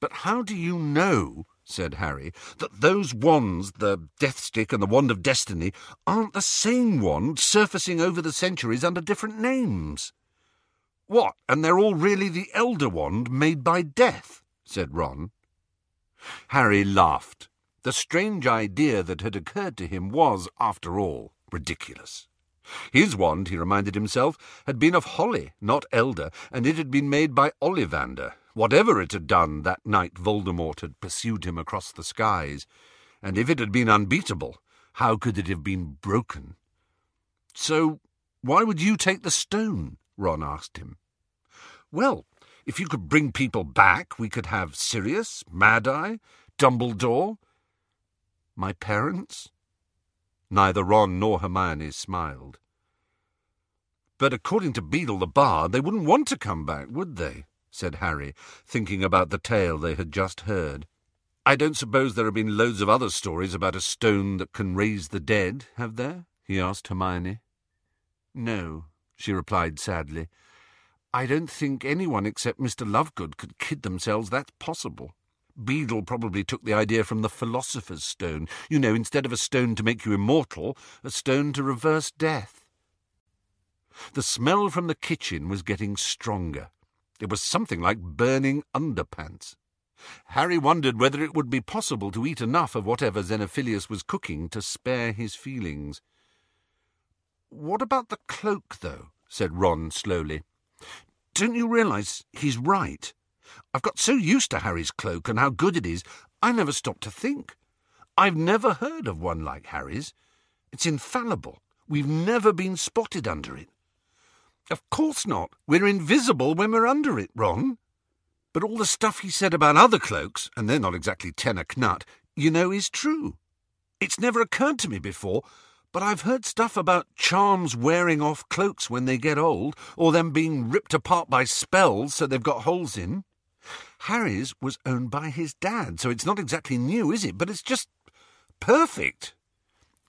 But 0.00 0.12
how 0.12 0.42
do 0.42 0.56
you 0.56 0.78
know 0.78 1.44
said 1.72 1.94
Harry, 1.94 2.32
that 2.58 2.80
those 2.80 3.14
wands, 3.14 3.72
the 3.72 4.08
Death 4.18 4.38
Stick 4.38 4.72
and 4.72 4.82
the 4.82 4.86
Wand 4.86 5.10
of 5.10 5.22
Destiny, 5.22 5.72
aren't 6.06 6.34
the 6.34 6.42
same 6.42 7.00
wand 7.00 7.38
surfacing 7.38 8.00
over 8.00 8.20
the 8.20 8.32
centuries 8.32 8.84
under 8.84 9.00
different 9.00 9.38
names. 9.38 10.12
What, 11.06 11.34
and 11.48 11.64
they're 11.64 11.78
all 11.78 11.94
really 11.94 12.28
the 12.28 12.48
Elder 12.54 12.88
Wand 12.88 13.30
made 13.30 13.64
by 13.64 13.82
Death? 13.82 14.42
said 14.64 14.94
Ron. 14.94 15.30
Harry 16.48 16.84
laughed. 16.84 17.48
The 17.82 17.92
strange 17.92 18.46
idea 18.46 19.02
that 19.02 19.22
had 19.22 19.34
occurred 19.34 19.76
to 19.78 19.88
him 19.88 20.10
was, 20.10 20.48
after 20.60 21.00
all, 21.00 21.32
ridiculous. 21.50 22.28
His 22.92 23.16
wand, 23.16 23.48
he 23.48 23.56
reminded 23.56 23.94
himself, 23.94 24.62
had 24.66 24.78
been 24.78 24.94
of 24.94 25.04
holly, 25.04 25.52
not 25.60 25.84
elder, 25.90 26.30
and 26.52 26.64
it 26.64 26.76
had 26.76 26.90
been 26.90 27.10
made 27.10 27.34
by 27.34 27.50
Ollivander, 27.60 28.34
whatever 28.54 29.00
it 29.00 29.12
had 29.12 29.26
done 29.26 29.62
that 29.62 29.84
night 29.84 30.14
Voldemort 30.14 30.80
had 30.80 31.00
pursued 31.00 31.44
him 31.44 31.58
across 31.58 31.92
the 31.92 32.04
skies, 32.04 32.66
and 33.22 33.38
if 33.38 33.48
it 33.48 33.58
had 33.58 33.72
been 33.72 33.88
unbeatable, 33.88 34.58
how 34.94 35.16
could 35.16 35.38
it 35.38 35.48
have 35.48 35.62
been 35.62 35.96
broken? 36.00 36.56
So, 37.54 38.00
why 38.42 38.62
would 38.62 38.80
you 38.80 38.96
take 38.96 39.22
the 39.22 39.30
stone? 39.30 39.98
Ron 40.16 40.42
asked 40.42 40.78
him. 40.78 40.96
Well, 41.90 42.26
if 42.66 42.78
you 42.78 42.86
could 42.86 43.08
bring 43.08 43.32
people 43.32 43.64
back, 43.64 44.18
we 44.18 44.28
could 44.28 44.46
have 44.46 44.76
Sirius, 44.76 45.44
Mad-Eye, 45.50 46.18
Dumbledore. 46.58 47.38
My 48.56 48.72
parents? 48.74 49.50
Neither 50.50 50.84
Ron 50.84 51.18
nor 51.18 51.40
Hermione 51.40 51.90
smiled. 51.90 52.58
But 54.18 54.32
according 54.32 54.74
to 54.74 54.82
Beedle 54.82 55.18
the 55.18 55.26
Bard, 55.26 55.72
they 55.72 55.80
wouldn't 55.80 56.04
want 56.04 56.28
to 56.28 56.38
come 56.38 56.64
back, 56.64 56.86
would 56.90 57.16
they? 57.16 57.44
Said 57.72 57.96
Harry, 57.96 58.34
thinking 58.64 59.02
about 59.02 59.30
the 59.30 59.38
tale 59.38 59.78
they 59.78 59.96
had 59.96 60.12
just 60.12 60.42
heard. 60.42 60.86
I 61.44 61.56
don't 61.56 61.76
suppose 61.76 62.14
there 62.14 62.26
have 62.26 62.34
been 62.34 62.56
loads 62.56 62.80
of 62.80 62.88
other 62.88 63.10
stories 63.10 63.54
about 63.54 63.74
a 63.74 63.80
stone 63.80 64.36
that 64.36 64.52
can 64.52 64.76
raise 64.76 65.08
the 65.08 65.18
dead, 65.18 65.64
have 65.76 65.96
there? 65.96 66.26
he 66.44 66.60
asked 66.60 66.86
Hermione. 66.86 67.40
No, 68.34 68.84
she 69.16 69.32
replied 69.32 69.80
sadly. 69.80 70.28
I 71.12 71.26
don't 71.26 71.50
think 71.50 71.84
anyone 71.84 72.26
except 72.26 72.60
Mr. 72.60 72.88
Lovegood 72.88 73.36
could 73.36 73.58
kid 73.58 73.82
themselves 73.82 74.30
that's 74.30 74.52
possible. 74.58 75.14
Beedle 75.58 76.06
probably 76.06 76.44
took 76.44 76.64
the 76.64 76.72
idea 76.74 77.04
from 77.04 77.22
the 77.22 77.28
Philosopher's 77.28 78.04
Stone. 78.04 78.48
You 78.70 78.78
know, 78.78 78.94
instead 78.94 79.26
of 79.26 79.32
a 79.32 79.36
stone 79.36 79.74
to 79.74 79.82
make 79.82 80.04
you 80.04 80.12
immortal, 80.14 80.76
a 81.02 81.10
stone 81.10 81.52
to 81.54 81.62
reverse 81.62 82.10
death. 82.10 82.64
The 84.14 84.22
smell 84.22 84.70
from 84.70 84.86
the 84.86 84.94
kitchen 84.94 85.48
was 85.48 85.62
getting 85.62 85.96
stronger. 85.96 86.70
It 87.22 87.30
was 87.30 87.40
something 87.40 87.80
like 87.80 88.00
burning 88.00 88.64
underpants. 88.74 89.54
Harry 90.34 90.58
wondered 90.58 90.98
whether 90.98 91.22
it 91.22 91.36
would 91.36 91.48
be 91.48 91.60
possible 91.60 92.10
to 92.10 92.26
eat 92.26 92.40
enough 92.40 92.74
of 92.74 92.84
whatever 92.84 93.22
Xenophilius 93.22 93.88
was 93.88 94.02
cooking 94.02 94.48
to 94.48 94.60
spare 94.60 95.12
his 95.12 95.36
feelings. 95.36 96.02
What 97.48 97.80
about 97.80 98.08
the 98.08 98.18
cloak, 98.26 98.78
though? 98.80 99.10
said 99.28 99.56
Ron 99.56 99.92
slowly. 99.92 100.42
Don't 101.32 101.54
you 101.54 101.68
realize 101.68 102.24
he's 102.32 102.58
right? 102.58 103.14
I've 103.72 103.82
got 103.82 104.00
so 104.00 104.14
used 104.14 104.50
to 104.50 104.58
Harry's 104.58 104.90
cloak 104.90 105.28
and 105.28 105.38
how 105.38 105.50
good 105.50 105.76
it 105.76 105.86
is, 105.86 106.02
I 106.42 106.50
never 106.50 106.72
stop 106.72 106.98
to 107.02 107.10
think. 107.12 107.54
I've 108.18 108.36
never 108.36 108.72
heard 108.74 109.06
of 109.06 109.20
one 109.20 109.44
like 109.44 109.66
Harry's. 109.66 110.12
It's 110.72 110.86
infallible. 110.86 111.62
We've 111.86 112.08
never 112.08 112.52
been 112.52 112.76
spotted 112.76 113.28
under 113.28 113.56
it. 113.56 113.68
Of 114.70 114.88
course 114.90 115.26
not. 115.26 115.50
We're 115.66 115.86
invisible 115.86 116.54
when 116.54 116.72
we're 116.72 116.86
under 116.86 117.18
it, 117.18 117.30
Ron. 117.34 117.78
But 118.52 118.62
all 118.62 118.76
the 118.76 118.86
stuff 118.86 119.20
he 119.20 119.30
said 119.30 119.54
about 119.54 119.76
other 119.76 119.98
cloaks, 119.98 120.50
and 120.56 120.68
they're 120.68 120.78
not 120.78 120.94
exactly 120.94 121.32
ten 121.32 121.58
a 121.58 121.64
knut, 121.64 122.02
you 122.36 122.50
know, 122.50 122.70
is 122.70 122.90
true. 122.90 123.36
It's 124.00 124.20
never 124.20 124.40
occurred 124.40 124.78
to 124.80 124.90
me 124.90 124.98
before, 124.98 125.42
but 125.92 126.02
I've 126.02 126.22
heard 126.22 126.44
stuff 126.44 126.76
about 126.76 127.06
charms 127.16 127.76
wearing 127.76 128.22
off 128.22 128.48
cloaks 128.48 128.88
when 128.88 129.04
they 129.04 129.18
get 129.18 129.38
old, 129.38 129.76
or 129.96 130.10
them 130.10 130.30
being 130.30 130.70
ripped 130.70 130.94
apart 130.94 131.28
by 131.28 131.44
spells 131.44 132.14
so 132.14 132.26
they've 132.26 132.42
got 132.42 132.62
holes 132.62 132.96
in. 132.96 133.24
Harry's 134.00 134.54
was 134.60 134.78
owned 134.84 135.10
by 135.10 135.30
his 135.30 135.54
dad, 135.54 136.00
so 136.00 136.10
it's 136.10 136.26
not 136.26 136.38
exactly 136.38 136.78
new, 136.78 137.12
is 137.12 137.24
it? 137.24 137.38
But 137.38 137.48
it's 137.48 137.62
just 137.62 137.88
perfect. 138.58 139.34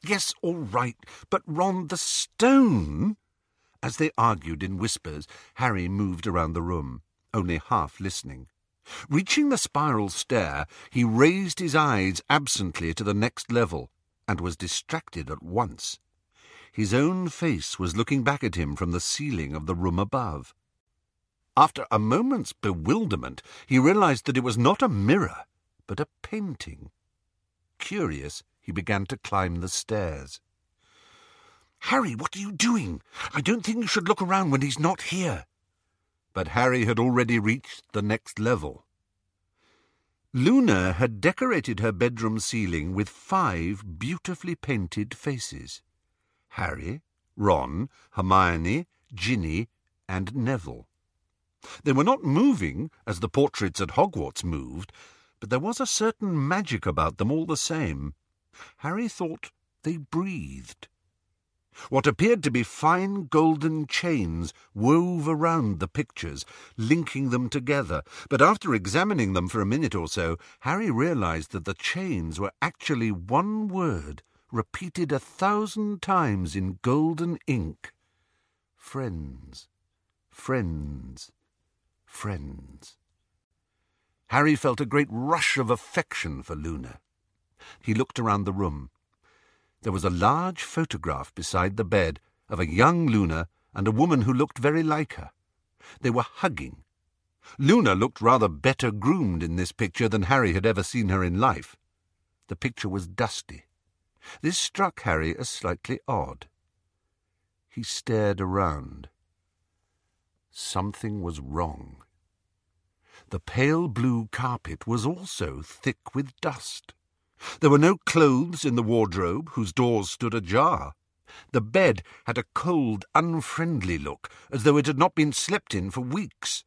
Yes, 0.06 0.34
all 0.42 0.56
right, 0.56 0.98
but 1.30 1.44
Ron, 1.46 1.88
the 1.88 1.98
stone. 1.98 3.18
As 3.84 3.98
they 3.98 4.12
argued 4.18 4.64
in 4.64 4.78
whispers, 4.78 5.28
Harry 5.56 5.90
moved 5.90 6.26
around 6.26 6.54
the 6.54 6.62
room, 6.62 7.02
only 7.34 7.58
half 7.58 8.00
listening. 8.00 8.48
Reaching 9.10 9.50
the 9.50 9.58
spiral 9.58 10.08
stair, 10.08 10.68
he 10.90 11.04
raised 11.04 11.60
his 11.60 11.76
eyes 11.76 12.22
absently 12.30 12.94
to 12.94 13.04
the 13.04 13.14
next 13.14 13.52
level, 13.52 13.92
and 14.26 14.40
was 14.40 14.56
distracted 14.56 15.30
at 15.30 15.44
once. 15.44 16.00
His 16.72 16.94
own 16.94 17.28
face 17.28 17.78
was 17.78 17.98
looking 17.98 18.24
back 18.24 18.42
at 18.42 18.56
him 18.56 18.78
from 18.78 18.92
the 18.92 19.02
ceiling 19.02 19.54
of 19.54 19.66
the 19.66 19.76
room 19.76 20.00
above. 20.00 20.56
After 21.58 21.86
a 21.92 22.00
moment's 22.00 22.54
bewilderment, 22.54 23.42
he 23.68 23.80
realized 23.80 24.28
that 24.28 24.38
it 24.38 24.46
was 24.46 24.58
not 24.58 24.82
a 24.82 24.88
mirror, 24.88 25.44
but 25.88 26.00
a 26.00 26.08
painting. 26.22 26.90
Curious, 27.80 28.44
he 28.62 28.72
began 28.72 29.06
to 29.08 29.18
climb 29.18 29.60
the 29.60 29.68
stairs. 29.68 30.40
Harry, 31.88 32.16
what 32.16 32.34
are 32.34 32.40
you 32.40 32.54
doing? 32.54 33.02
I 33.34 33.42
don't 33.42 33.62
think 33.62 33.80
you 33.80 33.88
should 33.88 34.08
look 34.08 34.22
around 34.22 34.52
when 34.52 34.62
he's 34.62 34.80
not 34.80 35.02
here. 35.02 35.46
But 36.32 36.50
Harry 36.50 36.86
had 36.86 36.98
already 36.98 37.40
reached 37.40 37.84
the 37.92 38.02
next 38.02 38.40
level. 38.40 38.86
Luna 40.32 40.94
had 40.94 41.20
decorated 41.20 41.82
her 41.82 41.92
bedroom 41.92 42.40
ceiling 42.40 42.94
with 42.94 43.10
five 43.10 44.00
beautifully 44.00 44.56
painted 44.56 45.14
faces. 45.14 45.82
Harry, 46.52 47.02
Ron, 47.36 47.90
Hermione, 48.12 48.88
Ginny, 49.14 49.68
and 50.08 50.34
Neville. 50.34 50.88
They 51.84 51.92
were 51.92 52.06
not 52.06 52.24
moving, 52.24 52.92
as 53.06 53.20
the 53.20 53.28
portraits 53.28 53.82
at 53.82 53.90
Hogwarts 53.90 54.44
moved, 54.44 54.94
but 55.42 55.50
there 55.50 55.60
was 55.60 55.82
a 55.82 55.86
certain 55.86 56.48
magic 56.48 56.86
about 56.86 57.18
them 57.18 57.30
all 57.30 57.46
the 57.46 57.58
same. 57.58 58.14
Harry 58.78 59.10
thought 59.10 59.52
they 59.84 59.98
breathed. 59.98 60.88
What 61.90 62.08
appeared 62.08 62.44
to 62.44 62.52
be 62.52 62.64
fine 62.64 63.28
golden 63.28 63.88
chains 63.88 64.54
wove 64.74 65.28
around 65.28 65.80
the 65.80 65.88
pictures, 65.88 66.46
linking 66.78 67.30
them 67.30 67.50
together, 67.50 68.02
but 68.30 68.42
after 68.42 68.74
examining 68.74 69.34
them 69.34 69.48
for 69.48 69.62
a 69.62 69.66
minute 69.66 69.96
or 69.96 70.08
so, 70.08 70.38
Harry 70.62 70.92
realized 70.92 71.52
that 71.52 71.66
the 71.66 71.74
chains 71.74 72.40
were 72.40 72.52
actually 72.62 73.12
one 73.12 73.68
word, 73.68 74.24
repeated 74.52 75.12
a 75.12 75.20
thousand 75.20 76.02
times 76.02 76.56
in 76.56 76.80
golden 76.82 77.38
ink. 77.48 77.94
Friends, 78.76 79.68
friends, 80.30 81.32
friends. 82.06 82.98
Harry 84.28 84.56
felt 84.56 84.82
a 84.82 84.86
great 84.86 85.08
rush 85.12 85.58
of 85.58 85.70
affection 85.70 86.42
for 86.42 86.56
Luna. 86.56 87.00
He 87.82 87.94
looked 87.94 88.20
around 88.20 88.44
the 88.44 88.54
room. 88.54 88.90
There 89.84 89.92
was 89.92 90.06
a 90.06 90.10
large 90.10 90.64
photograph 90.64 91.36
beside 91.36 91.76
the 91.76 91.84
bed 91.84 92.22
of 92.48 92.60
a 92.60 92.72
young 92.72 93.06
Luna 93.08 93.50
and 93.74 93.86
a 93.86 93.92
woman 93.92 94.22
who 94.22 94.34
looked 94.34 94.58
very 94.58 94.82
like 94.82 95.14
her. 95.16 95.32
They 96.00 96.10
were 96.10 96.24
hugging. 96.24 96.84
Luna 97.58 97.94
looked 97.94 98.22
rather 98.22 98.48
better 98.48 98.92
groomed 98.92 99.44
in 99.44 99.58
this 99.58 99.74
picture 99.74 100.08
than 100.08 100.24
Harry 100.24 100.54
had 100.54 100.66
ever 100.66 100.84
seen 100.84 101.10
her 101.10 101.22
in 101.22 101.38
life. 101.38 101.76
The 102.48 102.56
picture 102.56 102.88
was 102.88 103.08
dusty. 103.08 103.66
This 104.42 104.58
struck 104.58 105.02
Harry 105.02 105.38
as 105.38 105.50
slightly 105.50 106.00
odd. 106.08 106.48
He 107.68 107.84
stared 107.84 108.40
around. 108.40 109.10
Something 110.50 111.22
was 111.22 111.42
wrong. 111.42 111.98
The 113.32 113.42
pale 113.42 113.90
blue 113.90 114.30
carpet 114.32 114.88
was 114.88 115.06
also 115.06 115.62
thick 115.62 116.16
with 116.16 116.40
dust. 116.40 116.94
There 117.60 117.70
were 117.70 117.78
no 117.78 117.98
clothes 118.06 118.66
in 118.66 118.76
the 118.76 118.84
wardrobe, 118.84 119.50
whose 119.52 119.72
doors 119.72 120.12
stood 120.12 120.34
ajar. 120.34 120.94
The 121.52 121.62
bed 121.62 122.04
had 122.26 122.38
a 122.38 122.46
cold, 122.54 123.06
unfriendly 123.16 123.98
look, 123.98 124.30
as 124.52 124.64
though 124.64 124.78
it 124.78 124.86
had 124.86 125.00
not 125.00 125.16
been 125.16 125.32
slept 125.32 125.74
in 125.74 125.92
for 125.92 126.02
weeks. 126.02 126.64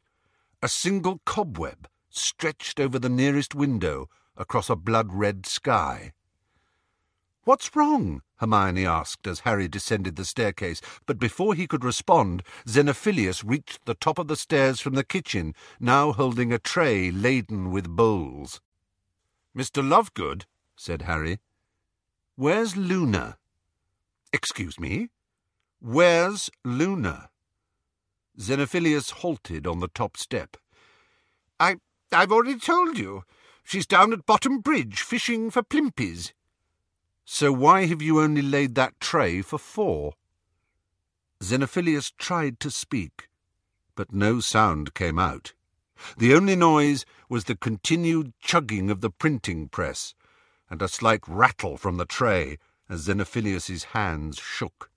A 0.62 0.68
single 0.68 1.20
cobweb 1.24 1.86
stretched 2.08 2.80
over 2.80 2.98
the 2.98 3.08
nearest 3.08 3.54
window 3.54 4.08
across 4.36 4.70
a 4.70 4.76
blood 4.76 5.12
red 5.12 5.46
sky. 5.46 6.12
What's 7.44 7.76
wrong? 7.76 8.22
Hermione 8.38 8.86
asked 8.86 9.26
as 9.26 9.40
Harry 9.40 9.68
descended 9.68 10.16
the 10.16 10.24
staircase, 10.24 10.80
but 11.06 11.18
before 11.18 11.54
he 11.54 11.66
could 11.68 11.84
respond, 11.84 12.42
Xenophilius 12.66 13.44
reached 13.44 13.84
the 13.84 13.94
top 13.94 14.18
of 14.18 14.26
the 14.26 14.34
stairs 14.34 14.80
from 14.80 14.94
the 14.94 15.04
kitchen, 15.04 15.54
now 15.78 16.12
holding 16.12 16.52
a 16.52 16.58
tray 16.58 17.10
laden 17.10 17.70
with 17.70 17.88
bowls. 17.88 18.60
Mr. 19.56 19.86
Lovegood, 19.86 20.44
said 20.76 21.02
Harry, 21.02 21.40
where's 22.36 22.76
Luna? 22.76 23.38
Excuse 24.32 24.78
me? 24.78 25.08
Where's 25.80 26.50
Luna? 26.64 27.30
Xenophilius 28.38 29.10
halted 29.10 29.66
on 29.66 29.80
the 29.80 29.88
top 29.88 30.16
step. 30.16 30.56
I, 31.58 31.76
I've 32.12 32.32
already 32.32 32.58
told 32.58 32.98
you. 32.98 33.24
She's 33.64 33.86
down 33.86 34.12
at 34.12 34.26
Bottom 34.26 34.60
Bridge 34.60 35.00
fishing 35.00 35.50
for 35.50 35.62
plimpies. 35.62 36.32
So 37.24 37.52
why 37.52 37.86
have 37.86 38.00
you 38.00 38.20
only 38.20 38.42
laid 38.42 38.76
that 38.76 39.00
tray 39.00 39.42
for 39.42 39.58
four? 39.58 40.12
Xenophilius 41.42 42.12
tried 42.16 42.60
to 42.60 42.70
speak, 42.70 43.28
but 43.96 44.12
no 44.12 44.38
sound 44.38 44.94
came 44.94 45.18
out. 45.18 45.52
The 46.16 46.34
only 46.34 46.54
noise 46.54 47.04
was 47.28 47.44
the 47.44 47.56
continued 47.56 48.32
chugging 48.40 48.90
of 48.90 49.00
the 49.00 49.10
printing 49.10 49.68
press, 49.68 50.14
and 50.70 50.82
a 50.82 50.88
slight 50.88 51.20
rattle 51.26 51.76
from 51.76 51.96
the 51.96 52.04
tray 52.04 52.58
as 52.88 53.06
Xenophilius's 53.06 53.84
hands 53.84 54.38
shook. 54.38 54.90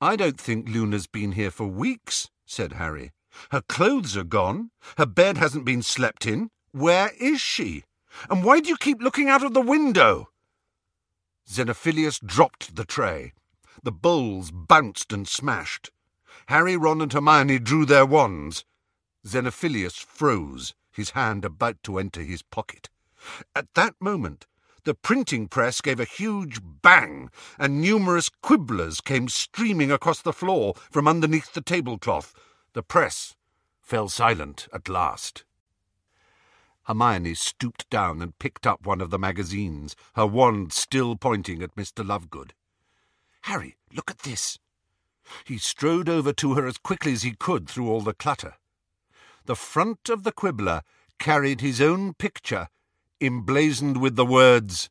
I 0.00 0.16
don't 0.16 0.40
think 0.40 0.68
Luna's 0.68 1.06
been 1.06 1.32
here 1.32 1.50
for 1.50 1.66
weeks, 1.66 2.30
said 2.44 2.74
Harry. 2.74 3.12
Her 3.50 3.62
clothes 3.62 4.16
are 4.16 4.24
gone. 4.24 4.70
Her 4.98 5.06
bed 5.06 5.36
hasn't 5.38 5.64
been 5.64 5.82
slept 5.82 6.26
in. 6.26 6.50
Where 6.72 7.12
is 7.18 7.40
she? 7.40 7.84
And 8.30 8.44
why 8.44 8.60
do 8.60 8.68
you 8.68 8.76
keep 8.76 9.02
looking 9.02 9.28
out 9.28 9.44
of 9.44 9.54
the 9.54 9.60
window? 9.60 10.30
Xenophilius 11.48 12.18
dropped 12.24 12.76
the 12.76 12.84
tray. 12.84 13.32
The 13.82 13.92
bowls 13.92 14.50
bounced 14.50 15.12
and 15.12 15.28
smashed. 15.28 15.90
Harry, 16.46 16.76
Ron, 16.76 17.00
and 17.00 17.12
Hermione 17.12 17.58
drew 17.58 17.84
their 17.84 18.06
wands. 18.06 18.64
Xenophilius 19.26 19.98
froze, 19.98 20.74
his 20.92 21.10
hand 21.10 21.44
about 21.44 21.82
to 21.84 21.98
enter 21.98 22.22
his 22.22 22.42
pocket. 22.42 22.88
At 23.54 23.74
that 23.74 23.94
moment, 24.00 24.46
the 24.84 24.94
printing 24.94 25.48
press 25.48 25.80
gave 25.80 25.98
a 25.98 26.04
huge 26.04 26.60
bang, 26.62 27.30
and 27.58 27.80
numerous 27.80 28.28
quibblers 28.28 29.00
came 29.00 29.28
streaming 29.28 29.90
across 29.90 30.22
the 30.22 30.32
floor 30.32 30.74
from 30.90 31.08
underneath 31.08 31.52
the 31.52 31.60
tablecloth. 31.60 32.34
The 32.72 32.82
press 32.84 33.34
fell 33.82 34.08
silent 34.08 34.68
at 34.72 34.88
last. 34.88 35.44
Hermione 36.84 37.34
stooped 37.34 37.90
down 37.90 38.22
and 38.22 38.38
picked 38.38 38.64
up 38.64 38.86
one 38.86 39.00
of 39.00 39.10
the 39.10 39.18
magazines, 39.18 39.96
her 40.14 40.26
wand 40.26 40.72
still 40.72 41.16
pointing 41.16 41.62
at 41.62 41.74
Mr. 41.74 42.06
Lovegood. 42.06 42.52
Harry, 43.42 43.76
look 43.92 44.08
at 44.08 44.20
this. 44.20 44.58
He 45.44 45.58
strode 45.58 46.08
over 46.08 46.32
to 46.34 46.54
her 46.54 46.64
as 46.64 46.78
quickly 46.78 47.12
as 47.12 47.22
he 47.22 47.32
could 47.32 47.68
through 47.68 47.88
all 47.88 48.02
the 48.02 48.14
clutter. 48.14 48.54
The 49.46 49.56
front 49.56 50.08
of 50.08 50.22
the 50.22 50.30
quibbler 50.30 50.82
carried 51.18 51.60
his 51.60 51.80
own 51.80 52.14
picture, 52.14 52.68
emblazoned 53.20 54.00
with 54.00 54.16
the 54.16 54.26
words, 54.26 54.90